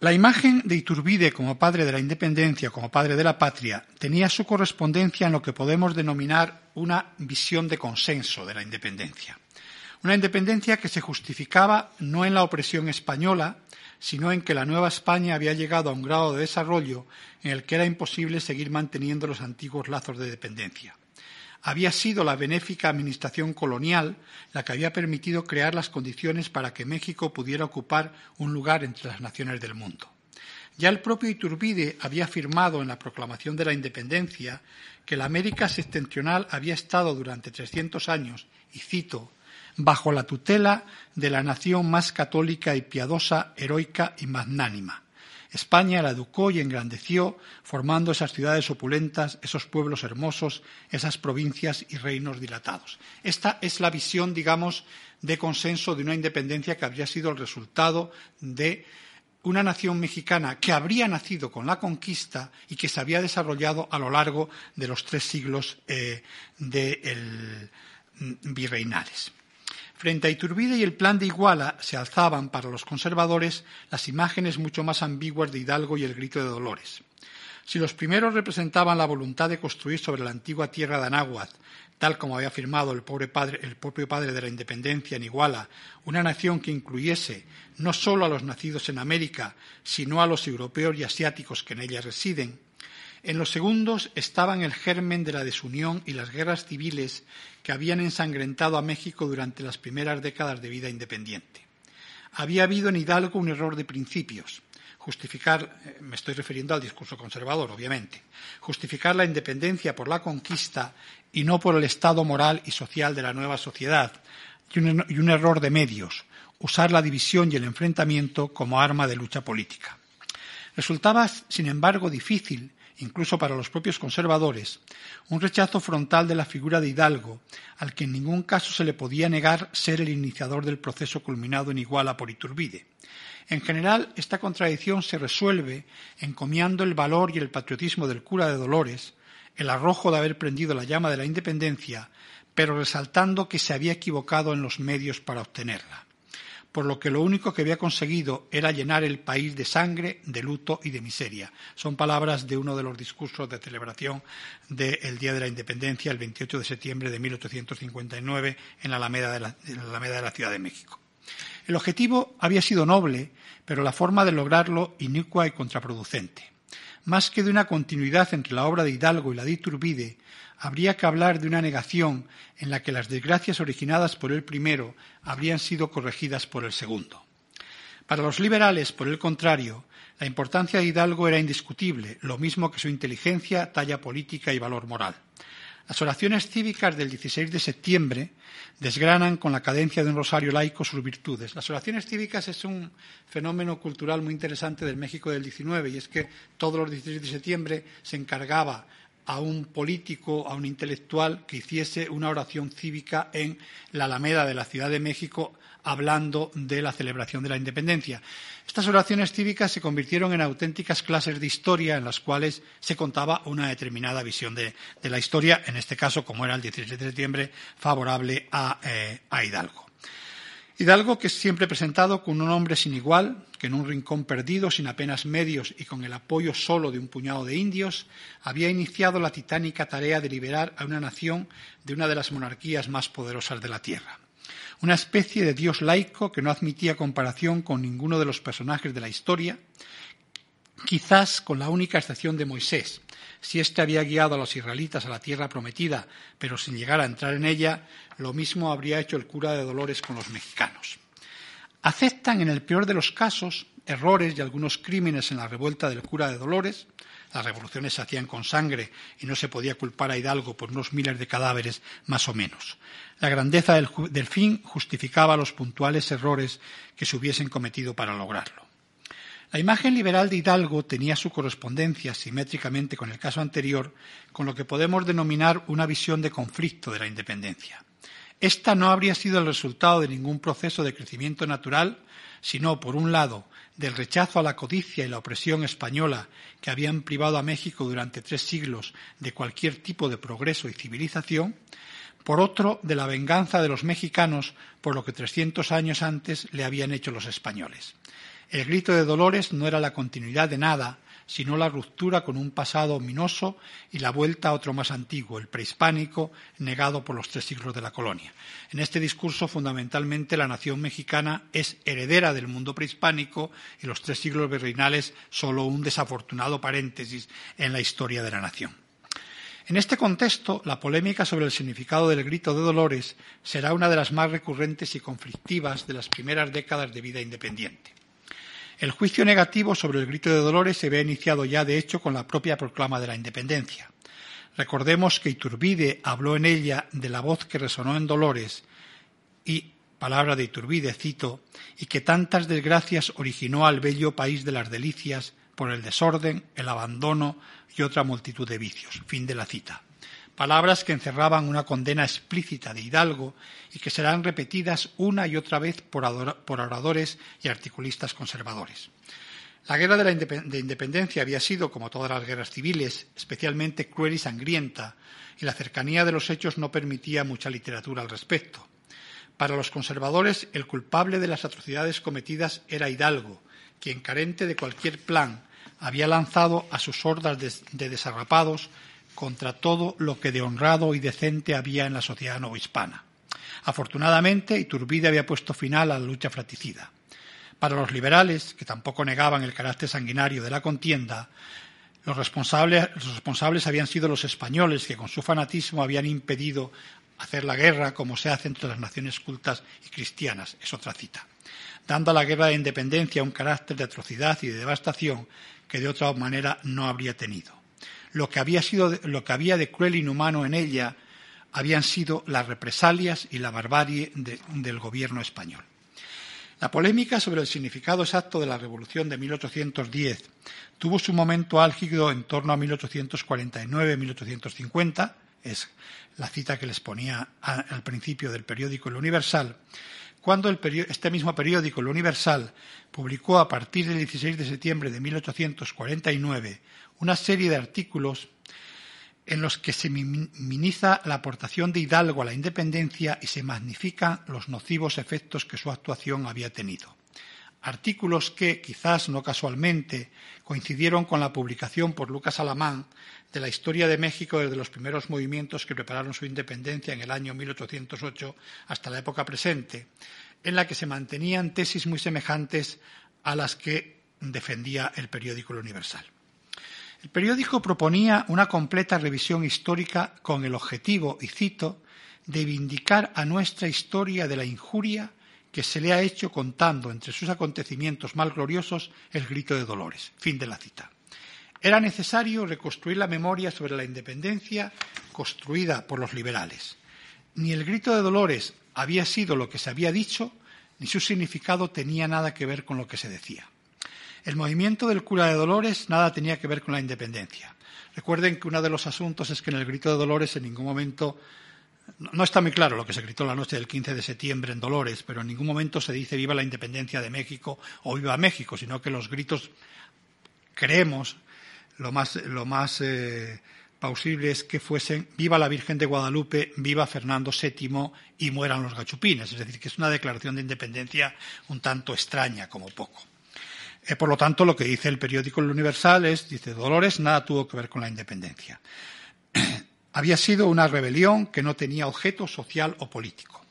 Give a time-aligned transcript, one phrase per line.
[0.00, 4.30] La imagen de Iturbide como padre de la independencia, como padre de la patria, tenía
[4.30, 9.36] su correspondencia en lo que podemos denominar una visión de consenso de la independencia.
[10.04, 13.58] Una independencia que se justificaba no en la opresión española,
[13.98, 17.06] sino en que la Nueva España había llegado a un grado de desarrollo
[17.42, 20.96] en el que era imposible seguir manteniendo los antiguos lazos de dependencia.
[21.62, 24.16] Había sido la benéfica administración colonial
[24.52, 29.10] la que había permitido crear las condiciones para que México pudiera ocupar un lugar entre
[29.10, 30.08] las naciones del mundo.
[30.76, 34.62] Ya el propio Iturbide había afirmado en la proclamación de la independencia
[35.04, 39.32] que la América septentrional había estado durante 300 años, y cito,
[39.76, 45.02] bajo la tutela de la nación más católica y piadosa, heroica y magnánima.
[45.50, 51.96] España la educó y engrandeció, formando esas ciudades opulentas, esos pueblos hermosos, esas provincias y
[51.96, 52.98] reinos dilatados.
[53.22, 54.84] Esta es la visión, digamos,
[55.22, 58.84] de consenso de una independencia que habría sido el resultado de
[59.42, 63.98] una nación mexicana que habría nacido con la conquista y que se había desarrollado a
[63.98, 66.22] lo largo de los tres siglos eh,
[66.58, 67.70] de
[68.42, 69.32] virreinales.
[69.98, 74.56] Frente a Iturbide y el plan de Iguala se alzaban para los conservadores las imágenes
[74.56, 77.02] mucho más ambiguas de Hidalgo y el grito de Dolores.
[77.64, 81.50] Si los primeros representaban la voluntad de construir sobre la antigua tierra de Anáhuac,
[81.98, 83.02] tal como había afirmado el,
[83.60, 85.68] el propio padre de la independencia en Iguala,
[86.04, 87.44] una nación que incluyese
[87.78, 91.80] no solo a los nacidos en América, sino a los europeos y asiáticos que en
[91.80, 92.60] ella residen,
[93.22, 97.24] en los segundos estaban el germen de la desunión y las guerras civiles
[97.62, 101.66] que habían ensangrentado a México durante las primeras décadas de vida independiente.
[102.32, 104.62] Había habido en Hidalgo un error de principios.
[104.98, 108.22] Justificar, eh, me estoy refiriendo al discurso conservador, obviamente,
[108.60, 110.94] justificar la independencia por la conquista
[111.32, 114.12] y no por el estado moral y social de la nueva sociedad,
[114.72, 116.24] y un, y un error de medios,
[116.58, 119.98] usar la división y el enfrentamiento como arma de lucha política.
[120.76, 124.80] Resultaba, sin embargo, difícil incluso para los propios conservadores,
[125.28, 127.40] un rechazo frontal de la figura de Hidalgo,
[127.78, 131.70] al que en ningún caso se le podía negar ser el iniciador del proceso culminado
[131.70, 132.86] en Iguala por Iturbide.
[133.48, 135.86] En general, esta contradicción se resuelve
[136.18, 139.14] encomiando el valor y el patriotismo del cura de Dolores,
[139.56, 142.10] el arrojo de haber prendido la llama de la independencia,
[142.54, 146.07] pero resaltando que se había equivocado en los medios para obtenerla
[146.72, 150.42] por lo que lo único que había conseguido era llenar el país de sangre, de
[150.42, 151.52] luto y de miseria.
[151.74, 154.22] Son palabras de uno de los discursos de celebración
[154.68, 159.40] del Día de la Independencia, el 28 de septiembre de 1859, en la Alameda de
[159.40, 161.00] la, en la, Alameda de la Ciudad de México.
[161.66, 163.32] El objetivo había sido noble,
[163.64, 166.50] pero la forma de lograrlo inicua y contraproducente.
[167.04, 170.18] Más que de una continuidad entre la obra de Hidalgo y la de Iturbide,
[170.58, 172.26] habría que hablar de una negación
[172.58, 177.24] en la que las desgracias originadas por el primero habrían sido corregidas por el segundo.
[178.06, 179.84] Para los liberales, por el contrario,
[180.18, 184.86] la importancia de Hidalgo era indiscutible, lo mismo que su inteligencia, talla política y valor
[184.86, 185.14] moral.
[185.86, 188.30] Las oraciones cívicas del 16 de septiembre
[188.78, 191.54] desgranan con la cadencia de un rosario laico sus virtudes.
[191.54, 192.90] Las oraciones cívicas es un
[193.26, 197.28] fenómeno cultural muy interesante del México del 19 y es que todos los 16 de
[197.28, 198.86] septiembre se encargaba
[199.28, 203.58] a un político, a un intelectual que hiciese una oración cívica en
[203.92, 205.52] la Alameda de la Ciudad de México
[205.84, 208.22] hablando de la celebración de la independencia.
[208.66, 213.42] Estas oraciones cívicas se convirtieron en auténticas clases de historia en las cuales se contaba
[213.44, 217.52] una determinada visión de, la historia, en este caso, como era el 17 de septiembre,
[217.76, 219.87] favorable a, eh, a Hidalgo.
[220.80, 224.70] Hidalgo, que es siempre presentado con un hombre sin igual, que en un rincón perdido,
[224.70, 228.06] sin apenas medios y con el apoyo solo de un puñado de indios,
[228.42, 231.48] había iniciado la titánica tarea de liberar a una nación
[231.82, 234.20] de una de las monarquías más poderosas de la tierra.
[234.80, 239.00] Una especie de dios laico que no admitía comparación con ninguno de los personajes de
[239.00, 239.58] la historia,
[240.86, 243.00] quizás con la única excepción de Moisés,
[243.40, 246.06] si éste había guiado a los israelitas a la tierra prometida,
[246.38, 247.86] pero sin llegar a entrar en ella,
[248.18, 250.98] lo mismo habría hecho el cura de Dolores con los mexicanos.
[251.82, 256.02] Aceptan, en el peor de los casos, errores y algunos crímenes en la revuelta del
[256.02, 256.86] cura de Dolores.
[257.32, 260.92] Las revoluciones se hacían con sangre y no se podía culpar a Hidalgo por unos
[260.92, 262.78] miles de cadáveres, más o menos.
[263.20, 266.60] La grandeza del, del fin justificaba los puntuales errores
[266.96, 268.67] que se hubiesen cometido para lograrlo.
[269.50, 273.94] La imagen liberal de Hidalgo tenía su correspondencia simétricamente con el caso anterior,
[274.30, 277.82] con lo que podemos denominar una visión de conflicto de la independencia.
[278.40, 281.98] Esta no habría sido el resultado de ningún proceso de crecimiento natural,
[282.42, 283.46] sino, por un lado,
[283.78, 286.28] del rechazo a la codicia y la opresión española
[286.60, 291.56] que habían privado a México durante tres siglos de cualquier tipo de progreso y civilización,
[292.22, 296.64] por otro, de la venganza de los mexicanos por lo que trescientos años antes le
[296.64, 297.94] habían hecho los españoles.
[298.50, 302.50] El grito de Dolores no era la continuidad de nada, sino la ruptura con un
[302.50, 303.58] pasado ominoso
[303.92, 307.82] y la vuelta a otro más antiguo, el prehispánico, negado por los tres siglos de
[307.82, 308.32] la colonia.
[308.72, 313.50] En este discurso, fundamentalmente, la nación mexicana es heredera del mundo prehispánico
[313.82, 318.74] y los tres siglos virreinales solo un desafortunado paréntesis en la historia de la nación.
[319.66, 323.96] En este contexto, la polémica sobre el significado del grito de Dolores será una de
[323.96, 327.97] las más recurrentes y conflictivas de las primeras décadas de vida independiente.
[328.78, 332.14] El juicio negativo sobre el grito de Dolores se ve iniciado ya, de hecho, con
[332.14, 333.90] la propia proclama de la independencia.
[334.56, 338.62] Recordemos que Iturbide habló en ella de la voz que resonó en Dolores
[339.44, 341.40] y, palabra de Iturbide, cito,
[341.76, 346.68] y que tantas desgracias originó al bello país de las delicias por el desorden, el
[346.68, 347.36] abandono
[347.76, 349.02] y otra multitud de vicios.
[349.08, 349.82] Fin de la cita
[350.38, 353.34] palabras que encerraban una condena explícita de Hidalgo
[353.72, 358.88] y que serán repetidas una y otra vez por, oradores y articulistas conservadores.
[359.66, 364.18] La guerra de la independencia había sido, como todas las guerras civiles, especialmente cruel y
[364.18, 364.94] sangrienta,
[365.40, 368.64] y la cercanía de los hechos no permitía mucha literatura al respecto.
[369.36, 373.42] Para los conservadores, el culpable de las atrocidades cometidas era Hidalgo,
[373.80, 375.42] quien, carente de cualquier plan,
[375.80, 377.38] había lanzado a sus hordas
[377.72, 378.70] de desarrapados
[379.18, 383.02] contra todo lo que de honrado y decente había en la sociedad novohispana.
[383.64, 386.92] Afortunadamente, Iturbide había puesto final a la lucha fratricida.
[387.58, 391.30] Para los liberales, que tampoco negaban el carácter sanguinario de la contienda,
[392.04, 396.70] los responsables, los responsables habían sido los españoles, que con su fanatismo habían impedido
[397.18, 400.56] hacer la guerra como se hace entre las naciones cultas y cristianas.
[400.62, 401.26] Es otra cita.
[401.88, 405.26] Dando a la guerra de independencia un carácter de atrocidad y de devastación
[405.66, 407.57] que de otra manera no habría tenido
[408.12, 410.96] lo que había, sido, lo que había de cruel e inhumano en ella
[411.52, 415.64] habían sido las represalias y la barbarie del gobierno español.
[416.60, 420.24] La polémica sobre el significado exacto de la Revolución de 1810
[420.78, 425.68] tuvo su momento álgido en torno a 1849-1850, es
[426.16, 429.54] la cita que les ponía al principio del periódico El Universal,
[430.20, 432.52] cuando este mismo periódico, El Universal,
[432.90, 436.60] publicó a partir del 16 de septiembre de 1849
[437.00, 438.28] una serie de artículos
[439.28, 444.22] en los que se minimiza la aportación de Hidalgo a la independencia y se magnifican
[444.26, 446.96] los nocivos efectos que su actuación había tenido.
[447.60, 450.10] Artículos que, quizás no casualmente,
[450.44, 452.86] coincidieron con la publicación por Lucas Alamán
[453.32, 457.10] de la historia de México desde los primeros movimientos que prepararon su independencia en el
[457.10, 458.34] año 1808
[458.68, 459.88] hasta la época presente,
[460.42, 462.80] en la que se mantenían tesis muy semejantes
[463.24, 466.06] a las que defendía el periódico Universal.
[467.02, 471.80] El periódico proponía una completa revisión histórica con el objetivo, y cito,
[472.26, 475.12] de vindicar a nuestra historia de la injuria
[475.52, 480.12] que se le ha hecho contando entre sus acontecimientos más gloriosos el grito de Dolores.
[480.18, 480.90] Fin de la cita.
[481.60, 484.72] Era necesario reconstruir la memoria sobre la independencia
[485.12, 486.76] construida por los liberales.
[487.34, 490.32] Ni el grito de Dolores había sido lo que se había dicho,
[490.78, 493.48] ni su significado tenía nada que ver con lo que se decía.
[494.28, 497.56] El movimiento del cura de Dolores nada tenía que ver con la independencia.
[497.96, 500.66] Recuerden que uno de los asuntos es que en el grito de Dolores en ningún
[500.66, 501.18] momento
[502.12, 504.60] no está muy claro lo que se gritó la noche del 15 de septiembre en
[504.60, 508.58] Dolores, pero en ningún momento se dice viva la independencia de México o viva México,
[508.58, 509.50] sino que los gritos,
[510.52, 511.16] creemos,
[511.78, 513.40] lo más, lo más eh,
[513.80, 518.74] plausible es que fuesen viva la Virgen de Guadalupe, viva Fernando VII y mueran los
[518.74, 519.32] gachupines.
[519.32, 521.16] Es decir, que es una declaración de independencia
[521.48, 523.07] un tanto extraña, como poco.
[523.88, 527.24] Eh, por lo tanto, lo que dice el periódico El Universal es, dice, Dolores nada
[527.24, 528.60] tuvo que ver con la independencia.
[529.94, 533.42] había sido una rebelión que no tenía objeto social o político.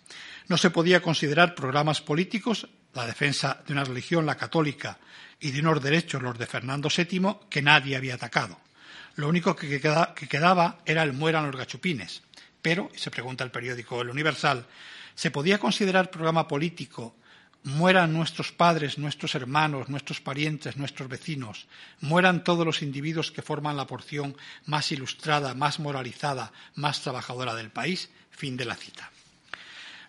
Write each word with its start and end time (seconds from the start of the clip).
No 0.47 0.57
se 0.57 0.69
podía 0.69 1.01
considerar 1.01 1.55
programas 1.55 2.01
políticos 2.01 2.67
la 2.93 3.07
defensa 3.07 3.63
de 3.65 3.73
una 3.73 3.83
religión, 3.83 4.27
la 4.27 4.37
católica, 4.37 4.99
y 5.39 5.51
de 5.51 5.59
unos 5.59 5.81
derechos, 5.81 6.21
los 6.21 6.37
de 6.37 6.45
Fernando 6.45 6.89
VII, 6.95 7.47
que 7.49 7.63
nadie 7.63 7.95
había 7.95 8.15
atacado. 8.15 8.59
Lo 9.15 9.27
único 9.27 9.55
que, 9.55 9.79
quedaba 9.79 10.79
era 10.85 11.01
el 11.03 11.13
mueran 11.13 11.47
los 11.47 11.55
gachupines. 11.55 12.21
Pero, 12.61 12.91
se 12.95 13.11
pregunta 13.11 13.43
el 13.43 13.51
periódico 13.51 14.01
El 14.01 14.09
Universal, 14.09 14.65
¿se 15.15 15.31
podía 15.31 15.57
considerar 15.57 16.11
programa 16.11 16.47
político 16.47 17.15
mueran 17.67 18.13
nuestros 18.13 18.53
padres, 18.53 18.97
nuestros 18.97 19.35
hermanos, 19.35 19.89
nuestros 19.89 20.21
parientes, 20.21 20.77
nuestros 20.77 21.09
vecinos, 21.09 21.67
mueran 21.99 22.45
todos 22.45 22.65
los 22.65 22.81
individuos 22.81 23.29
que 23.29 23.41
forman 23.41 23.75
la 23.75 23.87
porción 23.87 24.37
más 24.65 24.91
ilustrada, 24.93 25.53
más 25.53 25.79
moralizada, 25.79 26.53
más 26.75 27.01
trabajadora 27.01 27.55
del 27.55 27.69
país. 27.69 28.09
Fin 28.31 28.55
de 28.55 28.65
la 28.65 28.75
cita. 28.75 29.11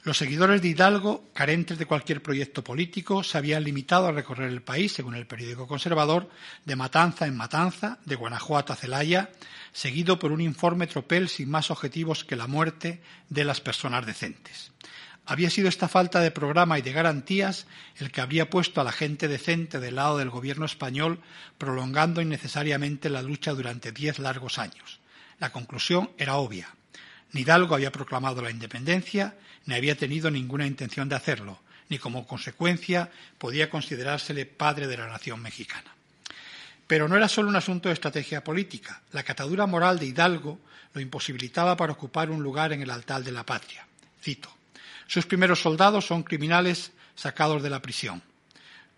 Los 0.05 0.19
seguidores 0.19 0.63
de 0.63 0.69
Hidalgo, 0.69 1.25
carentes 1.35 1.79
de 1.79 1.87
cualquier 1.87 2.23
proyecto 2.23 2.63
político, 2.63 3.25
se 3.25 3.37
habían 3.37 3.65
limitado 3.65 4.07
a 4.07 4.13
recorrer 4.13 4.51
el 4.51 4.63
país, 4.63 4.93
según 4.93 5.17
el 5.17 5.27
periódico 5.27 5.67
conservador, 5.67 6.31
de 6.65 6.77
matanza 6.77 7.27
en 7.27 7.37
matanza, 7.37 7.99
de 8.05 8.15
Guanajuato 8.15 8.73
a 8.73 8.77
Celaya, 8.77 9.31
seguido 9.73 10.19
por 10.19 10.31
un 10.31 10.41
informe 10.41 10.87
tropel 10.87 11.29
sin 11.29 11.51
más 11.51 11.73
objetivos 11.73 12.25
que 12.25 12.37
la 12.37 12.47
muerte 12.47 13.03
de 13.29 13.45
las 13.45 13.61
personas 13.61 14.07
decentes. 14.07 14.71
Había 15.31 15.51
sido 15.51 15.69
esta 15.69 15.89
falta 15.89 16.21
de 16.21 16.31
programa 16.31 16.79
y 16.79 16.83
de 16.83 16.91
garantías 16.91 17.67
el 17.97 18.11
que 18.11 18.23
habría 18.23 18.49
puesto 18.49 18.81
a 18.81 18.85
la 18.85 18.93
gente 18.93 19.29
decente 19.29 19.79
del 19.79 19.97
lado 19.97 20.17
del 20.17 20.31
gobierno 20.31 20.65
español, 20.65 21.21
prolongando 21.59 22.23
innecesariamente 22.23 23.11
la 23.11 23.21
lucha 23.21 23.53
durante 23.53 23.93
diez 23.93 24.19
largos 24.19 24.59
años. 24.59 25.01
La 25.39 25.53
conclusión 25.53 26.11
era 26.17 26.37
obvia. 26.37 26.75
Ni 27.33 27.43
Hidalgo 27.43 27.75
había 27.75 27.93
proclamado 27.93 28.41
la 28.41 28.51
independencia, 28.51 29.37
ni 29.67 29.75
había 29.75 29.99
tenido 29.99 30.31
ninguna 30.31 30.67
intención 30.67 31.11
de 31.11 31.17
hacerlo, 31.17 31.61
ni 31.91 31.99
como 31.99 32.27
consecuencia 32.27 33.11
podía 33.37 33.69
considerársele 33.69 34.47
padre 34.47 34.87
de 34.87 34.97
la 34.97 35.09
nación 35.09 35.43
mexicana. 35.43 35.95
Pero 36.87 37.07
no 37.07 37.19
era 37.19 37.29
solo 37.29 37.51
un 37.51 37.57
asunto 37.57 37.91
de 37.91 37.93
estrategia 37.93 38.43
política. 38.43 39.03
La 39.13 39.25
catadura 39.25 39.67
moral 39.67 39.99
de 39.99 40.07
Hidalgo 40.07 40.59
lo 40.95 41.03
imposibilitaba 41.03 41.77
para 41.77 41.93
ocupar 41.93 42.31
un 42.31 42.43
lugar 42.43 42.73
en 42.73 42.81
el 42.81 42.91
altar 42.91 43.23
de 43.23 43.33
la 43.33 43.45
patria. 43.45 43.87
Cito. 44.23 44.58
Sus 45.09 45.27
primeros 45.27 45.63
soldados 45.63 46.07
son 46.07 46.23
criminales 46.23 46.93
sacados 47.17 47.63
de 47.63 47.71
la 47.71 47.81
prisión. 47.81 48.23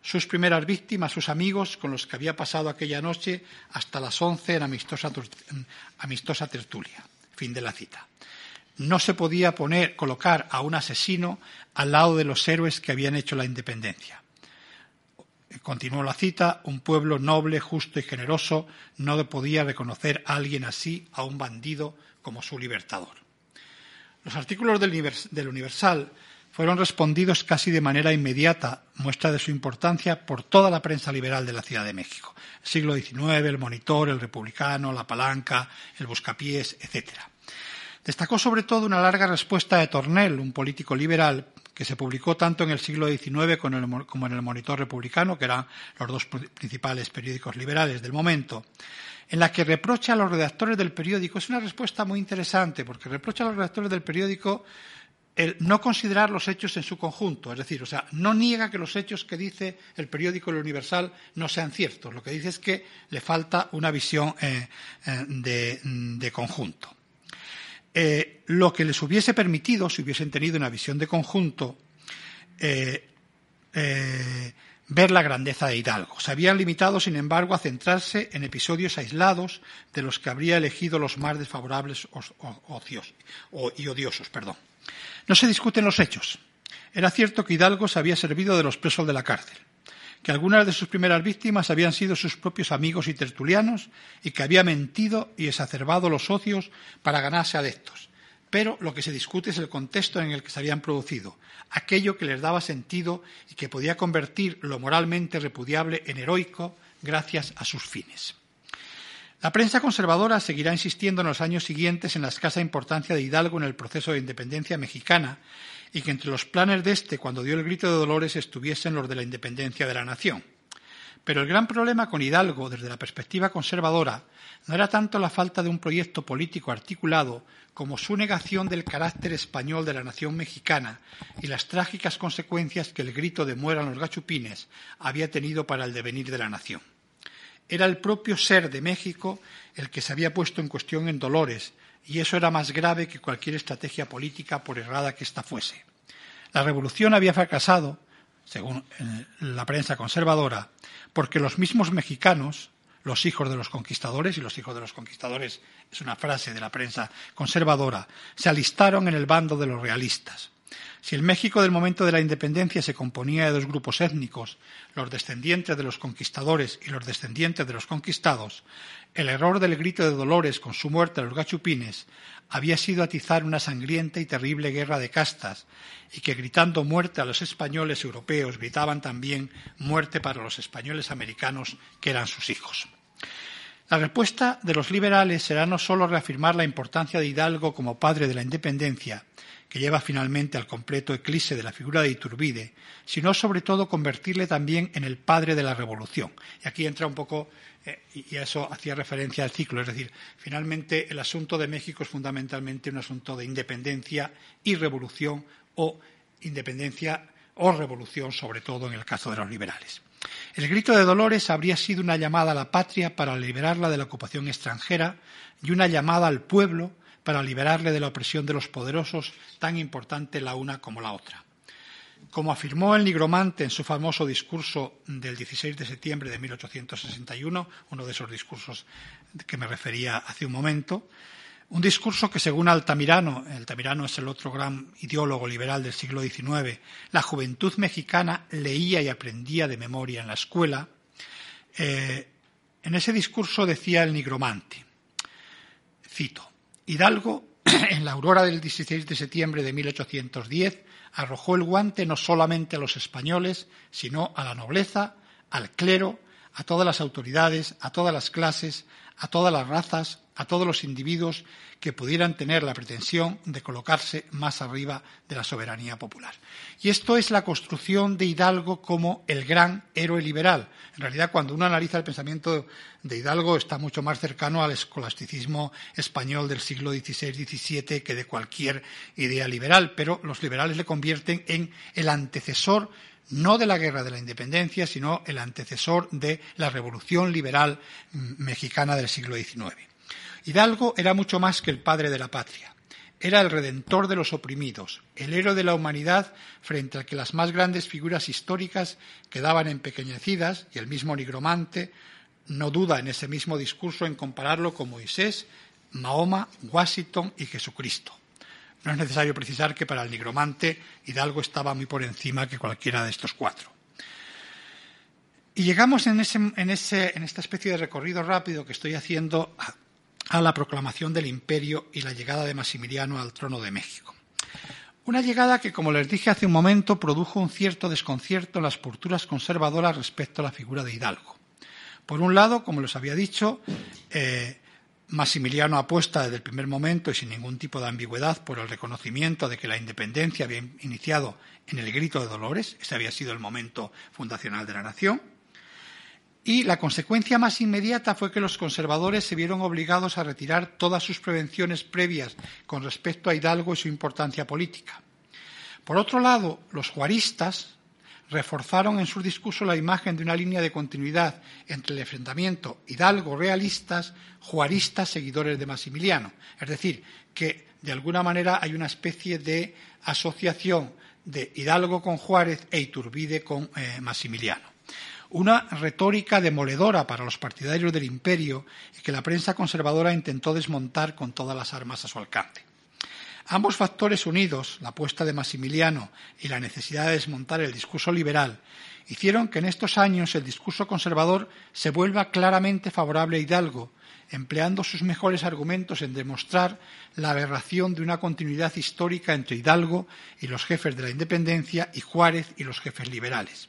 Sus 0.03 0.27
primeras 0.27 0.67
víctimas, 0.67 1.13
sus 1.13 1.29
amigos, 1.29 1.77
con 1.77 1.93
los 1.93 2.07
que 2.07 2.17
había 2.17 2.35
pasado 2.35 2.69
aquella 2.69 3.01
noche 3.01 3.45
hasta 3.73 4.01
las 4.01 4.21
once 4.21 4.57
en 4.57 4.63
amistosa, 4.65 5.11
tertulia. 6.49 7.05
Fin 7.37 7.55
de 7.55 7.61
la 7.61 7.71
cita. 7.71 8.09
No 8.79 8.99
se 8.99 9.15
podía 9.15 9.55
poner, 9.55 9.95
colocar 9.95 10.49
a 10.51 10.63
un 10.63 10.75
asesino 10.75 11.39
al 11.75 11.93
lado 11.93 12.17
de 12.17 12.25
los 12.25 12.47
héroes 12.49 12.81
que 12.81 12.91
habían 12.93 13.15
hecho 13.15 13.37
la 13.37 13.45
independencia. 13.45 14.21
Continuó 15.63 16.03
la 16.03 16.15
cita, 16.15 16.61
un 16.65 16.81
pueblo 16.81 17.21
noble, 17.21 17.61
justo 17.61 18.01
y 18.01 18.03
generoso 18.03 18.67
no 18.97 19.29
podía 19.29 19.63
reconocer 19.63 20.25
a 20.27 20.37
alguien 20.37 20.65
así, 20.65 21.07
a 21.13 21.23
un 21.23 21.39
bandido, 21.39 21.97
como 22.23 22.43
su 22.43 22.59
libertador. 22.59 23.30
Los 24.25 24.37
artículos 24.37 24.79
del 24.79 25.49
Universal 25.49 26.13
fueron 26.53 26.77
respondidos 26.77 27.45
casi 27.45 27.71
de 27.71 27.81
manera 27.81 28.13
inmediata, 28.13 28.83
muestra 28.97 29.33
de 29.33 29.39
su 29.39 29.51
importancia, 29.51 30.27
por 30.27 30.43
toda 30.43 30.71
la 30.71 30.83
prensa 30.83 31.13
liberal 31.13 31.47
de 31.47 31.53
la 31.53 31.63
Ciudad 31.63 31.85
de 31.85 31.95
México. 31.95 32.35
El 32.63 32.69
siglo 32.69 32.95
XIX, 32.95 33.47
el 33.47 33.59
Monitor, 33.59 34.09
el 34.09 34.21
Republicano, 34.21 34.93
la 34.93 35.07
Palanca, 35.07 35.69
el 35.99 36.07
Buscapiés, 36.07 36.77
etc. 36.81 37.09
Destacó 38.05 38.39
sobre 38.39 38.65
todo 38.65 38.85
una 38.85 39.01
larga 39.01 39.27
respuesta 39.27 39.79
de 39.79 39.87
Tornel, 39.87 40.39
un 40.39 40.53
político 40.53 40.95
liberal, 40.95 41.47
que 41.73 41.87
se 41.87 41.97
publicó 41.97 42.37
tanto 42.37 42.65
en 42.65 42.71
el 42.71 42.79
siglo 42.79 43.09
XIX 43.09 43.57
como 43.57 44.27
en 44.27 44.33
el 44.33 44.43
Monitor 44.43 44.79
Republicano, 44.79 45.39
que 45.39 45.47
eran 45.47 45.67
los 45.99 46.09
dos 46.09 46.27
principales 46.27 47.09
periódicos 47.09 47.57
liberales 47.57 48.03
del 48.03 48.13
momento 48.13 48.67
en 49.31 49.39
la 49.39 49.53
que 49.53 49.63
reprocha 49.63 50.13
a 50.13 50.17
los 50.17 50.31
redactores 50.31 50.77
del 50.77 50.93
periódico. 50.93 51.39
Es 51.39 51.49
una 51.49 51.61
respuesta 51.61 52.05
muy 52.05 52.19
interesante, 52.19 52.85
porque 52.85 53.09
reprocha 53.09 53.45
a 53.45 53.47
los 53.49 53.57
redactores 53.57 53.89
del 53.89 54.03
periódico 54.03 54.65
el 55.37 55.57
no 55.61 55.81
considerar 55.81 56.31
los 56.31 56.49
hechos 56.49 56.77
en 56.77 56.83
su 56.83 56.99
conjunto, 56.99 57.53
es 57.53 57.59
decir, 57.59 57.83
o 57.83 57.87
sea, 57.87 58.05
no 58.11 58.35
niega 58.35 58.71
que 58.71 58.77
los 58.77 58.95
hechos 58.97 59.25
que 59.25 59.37
dice 59.37 59.79
el 59.97 60.09
periódico 60.09 60.51
El 60.51 60.57
Universal 60.57 61.13
no 61.37 61.49
sean 61.49 61.71
ciertos, 61.71 62.13
lo 62.13 62.23
que 62.23 62.33
dice 62.33 62.49
es 62.49 62.59
que 62.59 62.85
le 63.11 63.21
falta 63.21 63.69
una 63.73 63.93
visión 63.93 64.35
eh, 64.41 64.69
eh, 65.07 65.25
de, 65.29 66.31
conjunto. 66.33 66.95
Eh, 67.95 68.43
lo 68.47 68.73
que 68.73 68.85
les 68.85 69.01
hubiese 69.01 69.33
permitido, 69.33 69.89
si 69.89 70.03
hubiesen 70.03 70.31
tenido 70.31 70.57
una 70.57 70.69
visión 70.69 70.99
de 70.99 71.07
conjunto, 71.07 71.79
ver 74.91 75.13
la 75.13 75.23
grandeza 75.23 75.69
de 75.69 75.77
Hidalgo. 75.77 76.19
Se 76.21 76.33
habían 76.33 76.59
limitado, 76.59 77.01
sin 77.01 77.17
embargo, 77.17 77.55
a 77.55 77.59
centrarse 77.59 78.29
en 78.33 78.43
episodios 78.43 78.99
aislados 78.99 79.63
de 79.95 80.03
los 80.03 80.19
que 80.19 80.31
habría 80.31 80.57
elegido 80.57 80.99
los 80.99 81.17
más 81.17 81.39
desfavorables 81.39 82.09
y 83.77 83.87
odiosos. 83.87 84.29
Perdón. 84.29 84.57
No 85.29 85.35
se 85.37 85.47
discuten 85.47 85.85
los 85.85 86.01
hechos. 86.01 86.41
Era 86.93 87.11
cierto 87.11 87.45
que 87.45 87.55
Hidalgo 87.55 87.87
se 87.87 88.01
había 88.01 88.17
servido 88.17 88.57
de 88.57 88.65
los 88.65 88.77
presos 88.77 89.07
de 89.07 89.13
la 89.13 89.23
cárcel, 89.23 89.57
que 90.25 90.33
algunas 90.33 90.67
de 90.67 90.73
sus 90.73 90.89
primeras 90.89 91.23
víctimas 91.23 91.71
habían 91.71 91.93
sido 91.93 92.17
sus 92.17 92.37
propios 92.37 92.73
amigos 92.73 93.07
y 93.07 93.15
tertulianos 93.15 93.91
y 94.25 94.33
que 94.33 94.43
había 94.43 94.65
mentido 94.65 95.33
y 95.37 95.47
exacerbado 95.47 96.11
los 96.11 96.25
socios 96.25 96.73
para 97.03 97.21
ganarse 97.21 97.59
adeptos 97.59 98.10
pero 98.51 98.77
lo 98.81 98.93
que 98.93 99.03
se 99.03 99.13
discute 99.13 99.51
es 99.51 99.59
el 99.59 99.69
contexto 99.69 100.21
en 100.21 100.33
el 100.33 100.43
que 100.43 100.51
se 100.51 100.59
habían 100.59 100.81
producido, 100.81 101.39
aquello 101.71 102.19
que 102.19 102.25
les 102.25 102.41
daba 102.41 102.61
sentido 102.61 103.23
y 103.49 103.55
que 103.55 103.69
podía 103.69 103.97
convertir 103.97 104.59
lo 104.61 104.79
moralmente 104.79 105.39
repudiable 105.39 106.03
en 106.07 106.19
heroico 106.19 106.77
gracias 107.03 107.55
a 107.57 107.65
sus 107.65 107.85
fines. 107.85 108.35
La 109.41 109.53
prensa 109.53 109.81
conservadora 109.81 110.39
seguirá 110.39 110.73
insistiendo 110.73 111.23
en 111.23 111.29
los 111.29 111.41
años 111.41 111.65
siguientes 111.65 112.15
en 112.15 112.23
la 112.23 112.29
escasa 112.29 112.61
importancia 112.61 113.15
de 113.15 113.23
Hidalgo 113.23 113.57
en 113.57 113.65
el 113.65 113.75
proceso 113.75 114.13
de 114.13 114.19
independencia 114.19 114.77
mexicana 114.77 115.39
y 115.93 116.03
que 116.03 116.11
entre 116.11 116.31
los 116.31 116.45
planes 116.45 116.85
de 116.85 116.93
este, 116.93 117.17
cuando 117.17 117.43
dio 117.43 117.55
el 117.55 117.65
grito 117.65 117.87
de 117.87 117.97
Dolores, 117.97 118.37
estuviesen 118.37 118.95
los 118.95 119.09
de 119.09 119.15
la 119.15 119.23
independencia 119.23 119.87
de 119.87 119.95
la 119.95 120.05
nación. 120.05 120.45
Pero 121.25 121.43
el 121.43 121.49
gran 121.49 121.67
problema 121.67 122.09
con 122.09 122.23
Hidalgo, 122.23 122.71
desde 122.71 122.89
la 122.89 122.99
perspectiva 122.99 123.51
conservadora, 123.51 124.25
no 124.67 124.75
era 124.75 124.89
tanto 124.89 125.19
la 125.19 125.31
falta 125.31 125.63
de 125.63 125.69
un 125.69 125.79
proyecto 125.79 126.25
político 126.25 126.73
articulado 126.73 127.45
como 127.75 127.99
su 127.99 128.17
negación 128.17 128.69
del 128.69 128.85
carácter 128.85 129.33
español 129.33 129.85
de 129.85 129.95
la 129.95 130.05
nación 130.05 130.37
mexicana 130.37 131.01
y 131.41 131.47
las 131.47 131.67
trágicas 131.67 132.19
consecuencias 132.19 132.93
que 132.93 133.03
el 133.03 133.13
grito 133.13 133.45
de 133.45 133.55
mueran 133.55 133.89
los 133.91 133.99
gachupines 133.99 134.69
había 134.99 135.31
tenido 135.31 135.67
para 135.67 135.85
el 135.85 135.93
devenir 135.93 136.31
de 136.31 136.39
la 136.39 136.49
nación. 136.49 136.81
Era 137.69 137.87
el 137.87 137.99
propio 137.99 138.37
ser 138.37 138.69
de 138.69 138.81
México 138.81 139.41
el 139.75 139.91
que 139.91 140.01
se 140.01 140.13
había 140.13 140.35
puesto 140.35 140.61
en 140.61 140.69
cuestión 140.69 141.09
en 141.09 141.19
Dolores, 141.19 141.73
y 142.05 142.19
eso 142.19 142.37
era 142.37 142.51
más 142.51 142.73
grave 142.73 143.07
que 143.07 143.21
cualquier 143.21 143.57
estrategia 143.57 144.09
política, 144.09 144.65
por 144.65 144.79
errada 144.79 145.15
que 145.15 145.25
ésta 145.25 145.43
fuese. 145.43 145.85
La 146.53 146.65
revolución 146.65 147.15
había 147.15 147.33
fracasado, 147.33 147.99
según 148.51 148.85
eh, 148.99 149.27
la 149.41 149.65
prensa 149.65 149.97
conservadora, 149.97 150.71
porque 151.13 151.39
los 151.39 151.59
mismos 151.59 151.93
mexicanos, 151.93 152.71
los 153.05 153.25
hijos 153.25 153.49
de 153.49 153.55
los 153.55 153.69
conquistadores, 153.69 154.39
y 154.39 154.41
los 154.41 154.59
hijos 154.59 154.75
de 154.75 154.81
los 154.81 154.93
conquistadores 154.93 155.61
es 155.91 156.01
una 156.01 156.17
frase 156.17 156.53
de 156.53 156.59
la 156.59 156.71
prensa 156.71 157.09
conservadora, 157.33 158.09
se 158.35 158.49
alistaron 158.49 159.07
en 159.07 159.15
el 159.15 159.27
bando 159.27 159.57
de 159.57 159.67
los 159.67 159.81
realistas. 159.81 160.51
Si 161.03 161.17
el 161.17 161.23
México 161.23 161.63
del 161.63 161.71
momento 161.71 162.05
de 162.05 162.13
la 162.13 162.21
independencia 162.21 162.83
se 162.83 162.95
componía 162.95 163.47
de 163.47 163.53
dos 163.53 163.67
grupos 163.67 164.01
étnicos, 164.01 164.59
los 164.95 165.11
descendientes 165.11 165.77
de 165.77 165.83
los 165.83 165.99
conquistadores 165.99 166.79
y 166.83 166.91
los 166.91 167.07
descendientes 167.07 167.67
de 167.67 167.73
los 167.73 167.87
conquistados, 167.87 168.65
el 169.15 169.29
error 169.29 169.61
del 169.61 169.77
grito 169.77 170.05
de 170.05 170.11
Dolores 170.11 170.61
con 170.61 170.75
su 170.75 170.91
muerte 170.91 171.21
a 171.21 171.25
los 171.25 171.35
gachupines 171.35 172.07
había 172.51 172.77
sido 172.77 173.03
atizar 173.03 173.45
una 173.45 173.61
sangrienta 173.61 174.21
y 174.21 174.27
terrible 174.27 174.73
guerra 174.73 174.99
de 174.99 175.11
castas, 175.11 175.67
y 176.13 176.21
que 176.21 176.35
gritando 176.35 176.85
muerte 176.85 177.21
a 177.21 177.25
los 177.25 177.43
españoles 177.43 178.05
europeos 178.05 178.59
gritaban 178.59 179.01
también 179.01 179.51
muerte 179.79 180.21
para 180.21 180.43
los 180.43 180.59
españoles 180.59 181.11
americanos 181.11 181.77
que 182.01 182.11
eran 182.11 182.27
sus 182.27 182.51
hijos. 182.51 182.89
La 183.89 183.99
respuesta 183.99 184.61
de 184.63 184.75
los 184.75 184.91
liberales 184.91 185.43
será 185.43 185.67
no 185.67 185.79
solo 185.79 186.07
reafirmar 186.07 186.55
la 186.55 186.65
importancia 186.65 187.19
de 187.19 187.27
Hidalgo 187.27 187.75
como 187.75 187.99
padre 187.99 188.29
de 188.29 188.35
la 188.35 188.43
independencia, 188.43 189.25
que 189.71 189.79
lleva 189.79 190.01
finalmente 190.01 190.59
al 190.59 190.67
completo 190.67 191.15
eclipse 191.15 191.55
de 191.55 191.63
la 191.63 191.73
figura 191.73 192.03
de 192.03 192.11
Iturbide, 192.11 192.75
sino 193.07 193.33
sobre 193.33 193.63
todo 193.63 193.89
convertirle 193.89 194.49
también 194.49 194.91
en 194.95 195.05
el 195.05 195.17
padre 195.17 195.55
de 195.55 195.63
la 195.63 195.75
revolución. 195.75 196.33
Y 196.63 196.69
aquí 196.69 196.87
entra 196.87 197.07
un 197.07 197.15
poco, 197.15 197.49
eh, 197.87 198.03
y 198.13 198.37
a 198.37 198.43
eso 198.43 198.71
hacía 198.71 198.97
referencia 198.97 199.45
al 199.45 199.51
ciclo, 199.51 199.81
es 199.81 199.87
decir, 199.87 200.11
finalmente 200.37 201.07
el 201.09 201.21
asunto 201.21 201.57
de 201.57 201.69
México 201.69 202.03
es 202.03 202.09
fundamentalmente 202.09 202.91
un 202.91 202.99
asunto 202.99 203.37
de 203.37 203.45
independencia 203.45 204.33
y 204.65 204.75
revolución, 204.75 205.45
o 205.77 206.01
independencia 206.43 207.29
o 207.55 207.71
revolución, 207.71 208.33
sobre 208.33 208.61
todo 208.61 208.89
en 208.89 208.95
el 208.95 209.05
caso 209.05 209.31
de 209.31 209.37
los 209.37 209.49
liberales. 209.49 210.03
El 210.55 210.69
grito 210.69 210.97
de 210.97 211.05
Dolores 211.05 211.49
habría 211.49 211.77
sido 211.77 212.03
una 212.03 212.17
llamada 212.17 212.51
a 212.51 212.55
la 212.55 212.73
patria 212.73 213.15
para 213.15 213.37
liberarla 213.37 213.89
de 213.89 213.97
la 213.97 214.05
ocupación 214.05 214.49
extranjera 214.49 215.17
y 215.63 215.71
una 215.71 215.87
llamada 215.87 216.27
al 216.27 216.41
pueblo 216.43 216.91
para 217.23 217.43
liberarle 217.43 217.93
de 217.93 218.01
la 218.01 218.09
opresión 218.09 218.47
de 218.47 218.55
los 218.55 218.69
poderosos, 218.69 219.33
tan 219.59 219.77
importante 219.77 220.41
la 220.41 220.55
una 220.55 220.81
como 220.81 221.01
la 221.01 221.13
otra. 221.13 221.45
Como 222.31 222.53
afirmó 222.53 222.95
el 222.97 223.05
nigromante 223.05 223.65
en 223.65 223.71
su 223.71 223.83
famoso 223.83 224.27
discurso 224.27 225.01
del 225.07 225.37
16 225.37 225.77
de 225.77 225.87
septiembre 225.87 226.31
de 226.31 226.39
1861, 226.39 227.69
uno 227.91 228.07
de 228.07 228.13
esos 228.13 228.31
discursos 228.31 228.87
que 229.47 229.57
me 229.57 229.67
refería 229.67 230.19
hace 230.19 230.47
un 230.47 230.53
momento, 230.53 231.09
un 231.71 231.81
discurso 231.81 232.29
que, 232.29 232.41
según 232.41 232.69
Altamirano, 232.69 233.45
Altamirano 233.49 234.05
es 234.05 234.19
el 234.19 234.27
otro 234.27 234.51
gran 234.51 234.93
ideólogo 235.03 235.47
liberal 235.47 235.85
del 235.85 235.93
siglo 235.93 236.21
XIX, 236.21 236.81
la 237.13 237.23
juventud 237.23 237.73
mexicana 237.77 238.47
leía 238.51 239.01
y 239.03 239.09
aprendía 239.09 239.69
de 239.69 239.77
memoria 239.77 240.21
en 240.21 240.27
la 240.27 240.35
escuela. 240.35 240.89
Eh, 241.79 242.29
en 242.83 242.95
ese 242.97 243.13
discurso 243.13 243.67
decía 243.67 244.03
el 244.03 244.13
nigromante, 244.13 244.85
cito, 246.09 246.50
Hidalgo, 246.91 247.45
en 247.91 248.05
la 248.05 248.11
aurora 248.11 248.43
del 248.43 248.61
16 248.61 249.07
de 249.07 249.15
septiembre 249.15 249.63
de 249.63 249.73
1810, 249.73 250.81
arrojó 251.13 251.55
el 251.55 251.63
guante 251.63 252.05
no 252.05 252.17
solamente 252.17 252.75
a 252.75 252.81
los 252.81 252.97
españoles, 252.97 253.69
sino 253.93 254.33
a 254.35 254.43
la 254.43 254.57
nobleza, 254.57 255.15
al 255.51 255.71
clero, 255.71 256.19
a 256.53 256.65
todas 256.65 256.85
las 256.85 257.01
autoridades, 257.01 257.77
a 257.79 257.93
todas 257.93 258.13
las 258.13 258.33
clases, 258.33 258.87
a 259.21 259.29
todas 259.29 259.53
las 259.53 259.69
razas, 259.69 260.19
a 260.35 260.47
todos 260.47 260.67
los 260.67 260.83
individuos 260.83 261.45
que 261.81 261.93
pudieran 261.93 262.37
tener 262.37 262.63
la 262.63 262.75
pretensión 262.75 263.39
de 263.45 263.63
colocarse 263.63 264.25
más 264.31 264.63
arriba 264.63 265.03
de 265.29 265.37
la 265.37 265.45
soberanía 265.45 265.99
popular. 265.99 266.35
Y 266.81 266.89
esto 266.89 267.17
es 267.19 267.31
la 267.31 267.45
construcción 267.45 268.17
de 268.17 268.25
Hidalgo 268.25 268.81
como 268.81 269.25
el 269.29 269.45
gran 269.45 269.85
héroe 269.95 270.23
liberal. 270.23 270.69
En 270.95 271.03
realidad, 271.03 271.31
cuando 271.31 271.55
uno 271.55 271.67
analiza 271.67 271.99
el 271.99 272.05
pensamiento 272.05 272.67
de 273.03 273.19
Hidalgo, 273.19 273.57
está 273.57 273.77
mucho 273.77 274.03
más 274.03 274.19
cercano 274.19 274.63
al 274.63 274.73
escolasticismo 274.73 275.73
español 275.95 276.49
del 276.49 276.61
siglo 276.61 276.93
XVI-XVII 276.93 278.03
que 278.03 278.15
de 278.15 278.27
cualquier 278.27 278.83
idea 279.17 279.47
liberal, 279.49 279.93
pero 279.95 280.21
los 280.23 280.43
liberales 280.43 280.79
le 280.79 280.87
convierten 280.87 281.45
en 281.49 281.71
el 281.95 282.09
antecesor 282.09 282.91
no 283.31 283.59
de 283.59 283.67
la 283.67 283.79
guerra 283.79 284.03
de 284.03 284.11
la 284.11 284.19
independencia, 284.19 284.87
sino 284.87 285.23
el 285.27 285.39
antecesor 285.39 286.09
de 286.11 286.41
la 286.57 286.71
revolución 286.71 287.33
liberal 287.33 287.79
mexicana 288.13 288.97
del 288.97 289.09
siglo 289.09 289.37
XIX. 289.37 289.77
Hidalgo 290.45 290.95
era 290.97 291.15
mucho 291.15 291.39
más 291.41 291.63
que 291.63 291.71
el 291.71 291.79
padre 291.79 292.11
de 292.11 292.19
la 292.19 292.29
patria. 292.29 292.75
Era 293.21 293.41
el 293.43 293.51
redentor 293.51 294.09
de 294.09 294.17
los 294.17 294.33
oprimidos, 294.33 295.03
el 295.15 295.35
héroe 295.35 295.55
de 295.55 295.63
la 295.63 295.75
humanidad 295.75 296.33
frente 296.63 296.97
al 296.97 297.05
que 297.05 297.17
las 297.17 297.35
más 297.35 297.53
grandes 297.53 297.87
figuras 297.87 298.31
históricas 298.31 298.97
quedaban 299.29 299.69
empequeñecidas 299.69 300.67
y 300.73 300.79
el 300.79 300.87
mismo 300.87 301.15
nigromante 301.15 301.93
no 302.47 302.71
duda 302.71 302.99
en 302.99 303.09
ese 303.09 303.29
mismo 303.29 303.59
discurso 303.59 304.07
en 304.07 304.15
compararlo 304.15 304.73
con 304.73 304.89
Moisés, 304.89 305.47
Mahoma, 305.93 306.49
Washington 306.63 307.33
y 307.37 307.45
Jesucristo. 307.45 308.20
No 308.85 308.93
es 308.93 308.99
necesario 308.99 309.35
precisar 309.35 309.75
que 309.75 309.87
para 309.87 310.03
el 310.03 310.11
nigromante 310.11 310.81
Hidalgo 311.05 311.41
estaba 311.41 311.75
muy 311.75 311.87
por 311.87 312.03
encima 312.03 312.49
que 312.49 312.59
cualquiera 312.59 313.05
de 313.05 313.11
estos 313.11 313.35
cuatro. 313.35 313.71
Y 315.55 315.65
llegamos 315.65 316.07
en, 316.07 316.21
esta 316.21 317.41
especie 317.41 317.73
de 317.73 317.77
recorrido 317.77 318.23
rápido 318.23 318.65
que 318.65 318.73
estoy 318.73 318.95
haciendo 318.95 319.55
a 320.29 320.41
la 320.41 320.55
proclamación 320.55 321.13
del 321.13 321.27
imperio 321.27 321.89
y 321.93 322.03
la 322.03 322.13
llegada 322.13 322.45
de 322.45 322.55
Maximiliano 322.55 323.21
al 323.21 323.33
trono 323.33 323.61
de 323.61 323.71
México. 323.71 324.15
Una 325.05 325.21
llegada 325.21 325.61
que, 325.61 325.73
como 325.73 325.93
les 325.93 326.09
dije 326.09 326.31
hace 326.31 326.47
un 326.47 326.53
momento, 326.53 327.01
produjo 327.01 327.41
un 327.41 327.51
cierto 327.51 327.89
desconcierto 327.89 328.61
en 328.61 328.63
las 328.63 328.79
posturas 328.79 329.27
conservadoras 329.27 329.97
respecto 329.97 330.41
a 330.41 330.45
la 330.45 330.53
figura 330.53 330.85
de 330.85 330.95
Hidalgo. 330.95 331.37
Por 332.07 332.21
un 332.21 332.35
lado, 332.35 332.65
como 332.65 332.81
les 332.81 332.95
había 332.97 333.15
dicho, 333.15 333.61
eh, 334.11 334.60
Maximiliano 335.11 335.77
apuesta 335.77 336.23
desde 336.23 336.37
el 336.37 336.43
primer 336.43 336.69
momento 336.69 337.11
y 337.11 337.15
sin 337.15 337.31
ningún 337.31 337.59
tipo 337.59 337.81
de 337.81 337.89
ambigüedad 337.89 338.45
por 338.45 338.61
el 338.61 338.69
reconocimiento 338.69 339.49
de 339.49 339.59
que 339.59 339.67
la 339.67 339.77
independencia 339.77 340.45
había 340.45 340.63
iniciado 340.81 341.37
en 341.67 341.81
el 341.81 341.91
grito 341.91 342.21
de 342.21 342.29
Dolores, 342.29 342.77
ese 342.81 342.95
había 342.95 343.11
sido 343.11 343.33
el 343.33 343.41
momento 343.41 343.93
fundacional 344.13 344.67
de 344.67 344.73
la 344.73 344.83
nación. 344.83 345.21
Y 346.45 346.63
la 346.63 346.79
consecuencia 346.79 347.39
más 347.39 347.61
inmediata 347.61 348.15
fue 348.15 348.31
que 348.31 348.41
los 348.41 348.57
conservadores 348.57 349.25
se 349.25 349.35
vieron 349.35 349.61
obligados 349.61 350.17
a 350.17 350.25
retirar 350.25 350.79
todas 350.79 351.03
sus 351.03 351.21
prevenciones 351.21 351.85
previas 351.85 352.37
con 352.67 352.83
respecto 352.83 353.29
a 353.29 353.35
Hidalgo 353.35 353.75
y 353.75 353.77
su 353.77 353.89
importancia 353.89 354.47
política. 354.47 355.03
Por 355.85 355.97
otro 355.97 356.21
lado, 356.21 356.61
los 356.71 356.89
juaristas 356.89 357.80
reforzaron 358.31 359.01
en 359.01 359.07
su 359.07 359.21
discurso 359.23 359.65
la 359.65 359.77
imagen 359.77 360.17
de 360.17 360.23
una 360.23 360.37
línea 360.37 360.61
de 360.61 360.73
continuidad 360.73 361.43
entre 361.67 361.95
el 361.95 362.01
enfrentamiento 362.01 362.79
Hidalgo-realistas, 362.87 364.15
juaristas 364.41 365.09
seguidores 365.09 365.59
de 365.59 365.67
Maximiliano. 365.67 366.33
Es 366.61 366.69
decir, 366.69 367.03
que 367.35 367.69
de 367.83 367.93
alguna 367.93 368.23
manera 368.23 368.59
hay 368.63 368.75
una 368.75 368.87
especie 368.87 369.39
de 369.39 369.75
asociación 370.05 370.93
de 371.25 371.53
Hidalgo 371.55 372.01
con 372.01 372.17
Juárez 372.17 372.67
e 372.71 372.81
Iturbide 372.81 373.43
con 373.43 373.71
eh, 373.77 374.01
Maximiliano 374.01 374.71
una 375.31 375.61
retórica 375.71 376.41
demoledora 376.41 377.07
para 377.07 377.25
los 377.25 377.39
partidarios 377.39 377.93
del 377.93 378.05
imperio 378.05 378.67
que 379.03 379.13
la 379.13 379.23
prensa 379.23 379.55
conservadora 379.55 380.13
intentó 380.13 380.53
desmontar 380.53 381.15
con 381.15 381.33
todas 381.33 381.57
las 381.57 381.73
armas 381.73 382.05
a 382.05 382.09
su 382.09 382.19
alcance. 382.19 382.70
Ambos 383.47 383.77
factores 383.77 384.27
unidos, 384.27 384.79
la 384.81 384.91
apuesta 384.91 385.25
de 385.25 385.33
Maximiliano 385.33 386.11
y 386.39 386.49
la 386.49 386.61
necesidad 386.61 387.07
de 387.07 387.13
desmontar 387.13 387.61
el 387.61 387.73
discurso 387.73 388.13
liberal, 388.13 388.61
hicieron 389.09 389.49
que 389.49 389.59
en 389.59 389.65
estos 389.65 389.99
años 389.99 390.35
el 390.35 390.45
discurso 390.45 390.87
conservador 390.87 391.49
se 391.73 391.91
vuelva 391.91 392.31
claramente 392.31 392.91
favorable 392.91 393.39
a 393.39 393.41
Hidalgo, 393.41 393.93
empleando 394.31 394.85
sus 394.85 395.03
mejores 395.03 395.43
argumentos 395.43 396.03
en 396.03 396.15
demostrar 396.15 396.79
la 397.17 397.31
aberración 397.31 397.95
de 397.95 398.03
una 398.03 398.19
continuidad 398.19 398.75
histórica 398.77 399.35
entre 399.35 399.57
Hidalgo 399.57 400.07
y 400.41 400.47
los 400.47 400.65
jefes 400.65 400.97
de 400.97 401.03
la 401.03 401.11
independencia 401.11 401.91
y 401.93 402.01
Juárez 402.01 402.47
y 402.57 402.65
los 402.65 402.81
jefes 402.81 403.11
liberales. 403.11 403.69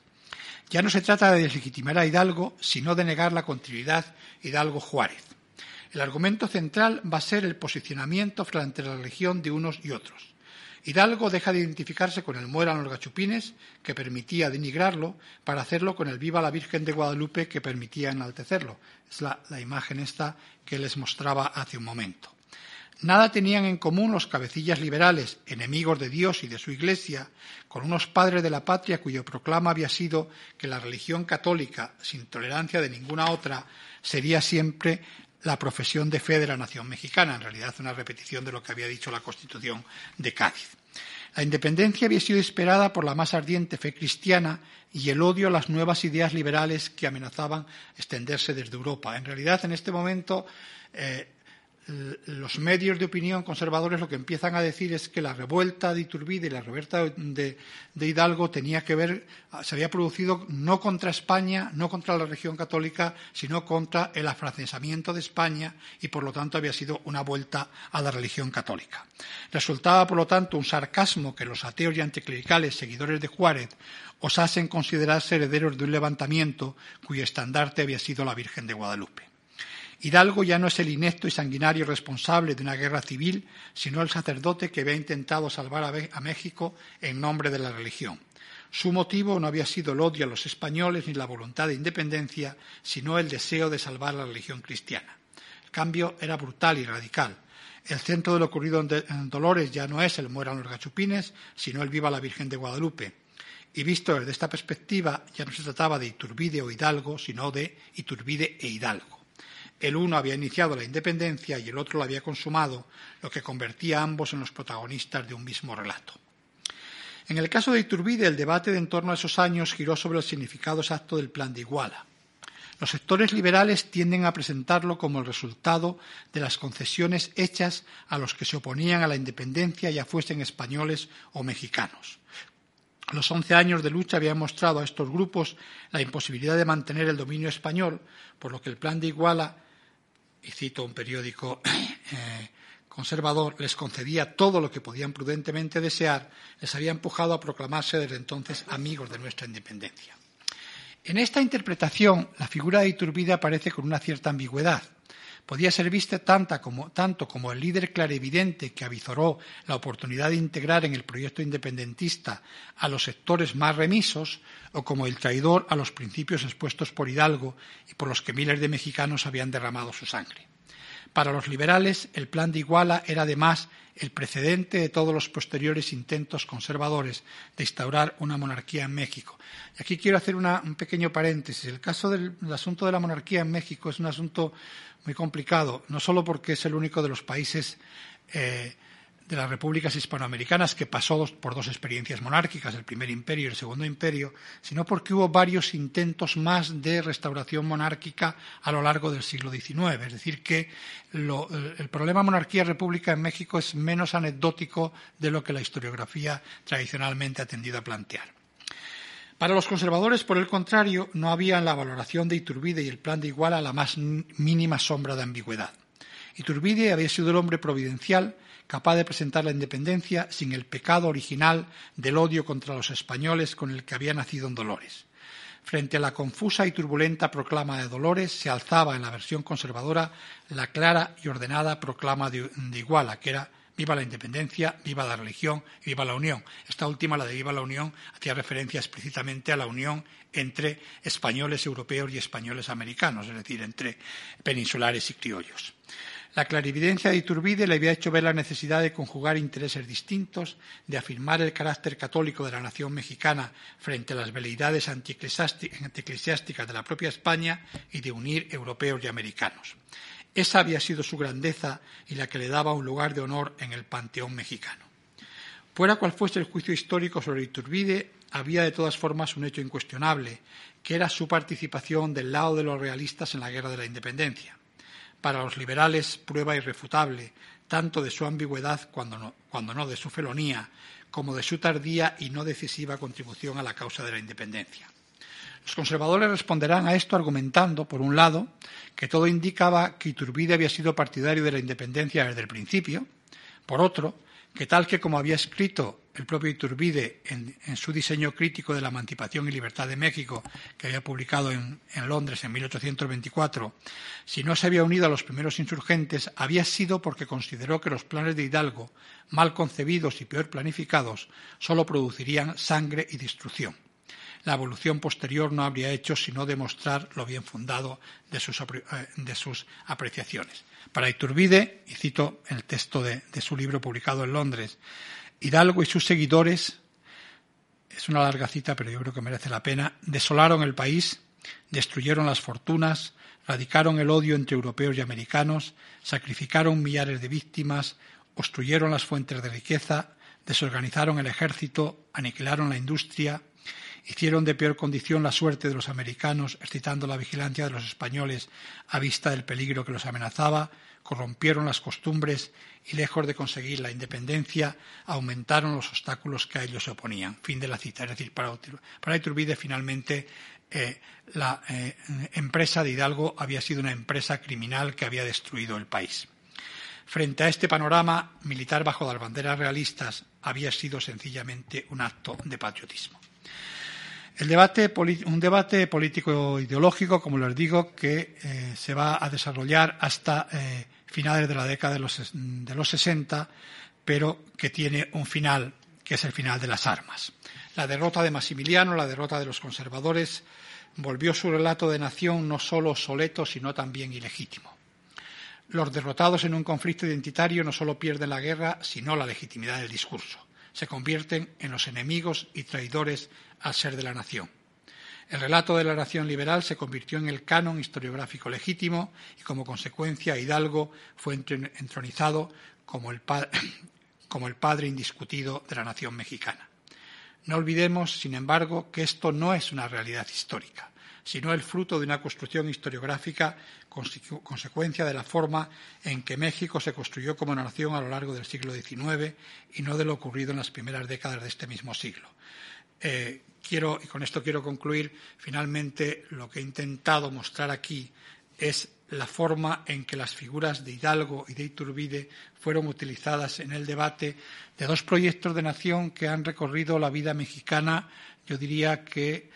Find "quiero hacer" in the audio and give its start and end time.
179.97-180.36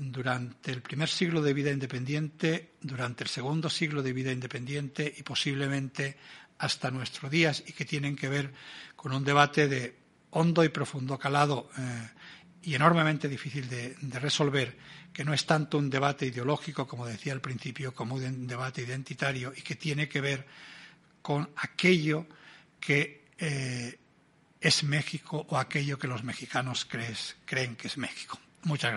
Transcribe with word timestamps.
durante 0.00 0.72
el 0.72 0.80
primer 0.80 1.10
siglo 1.10 1.42
de 1.42 1.52
vida 1.52 1.70
independiente, 1.70 2.72
durante 2.80 3.22
el 3.22 3.28
segundo 3.28 3.68
siglo 3.68 4.02
de 4.02 4.14
vida 4.14 4.32
independiente 4.32 5.12
y 5.14 5.22
posiblemente 5.22 6.16
hasta 6.56 6.90
nuestros 6.90 7.30
días 7.30 7.62
y 7.66 7.72
que 7.74 7.84
tienen 7.84 8.16
que 8.16 8.28
ver 8.28 8.50
con 8.96 9.12
un 9.12 9.24
debate 9.24 9.68
de 9.68 9.94
hondo 10.30 10.64
y 10.64 10.70
profundo 10.70 11.18
calado 11.18 11.68
eh, 11.76 12.08
y 12.62 12.74
enormemente 12.74 13.28
difícil 13.28 13.68
de, 13.68 13.94
resolver, 14.18 14.74
que 15.12 15.24
no 15.24 15.34
es 15.34 15.44
tanto 15.44 15.76
un 15.76 15.90
debate 15.90 16.26
ideológico, 16.26 16.86
como 16.86 17.06
decía 17.06 17.34
al 17.34 17.42
principio, 17.42 17.92
como 17.92 18.14
un 18.14 18.46
debate 18.46 18.82
identitario 18.82 19.52
y 19.54 19.60
que 19.60 19.74
tiene 19.74 20.08
que 20.08 20.22
ver 20.22 20.46
con 21.20 21.50
aquello 21.56 22.26
que 22.78 23.26
eh, 23.36 23.98
es 24.60 24.82
México 24.84 25.44
o 25.48 25.58
aquello 25.58 25.98
que 25.98 26.08
los 26.08 26.24
mexicanos 26.24 26.86
creen 26.86 27.76
que 27.76 27.88
es 27.88 27.98
México. 27.98 28.40
Muchas 28.62 28.94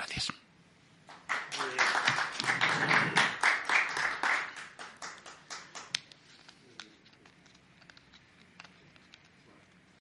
Gracias. 1.33 3.22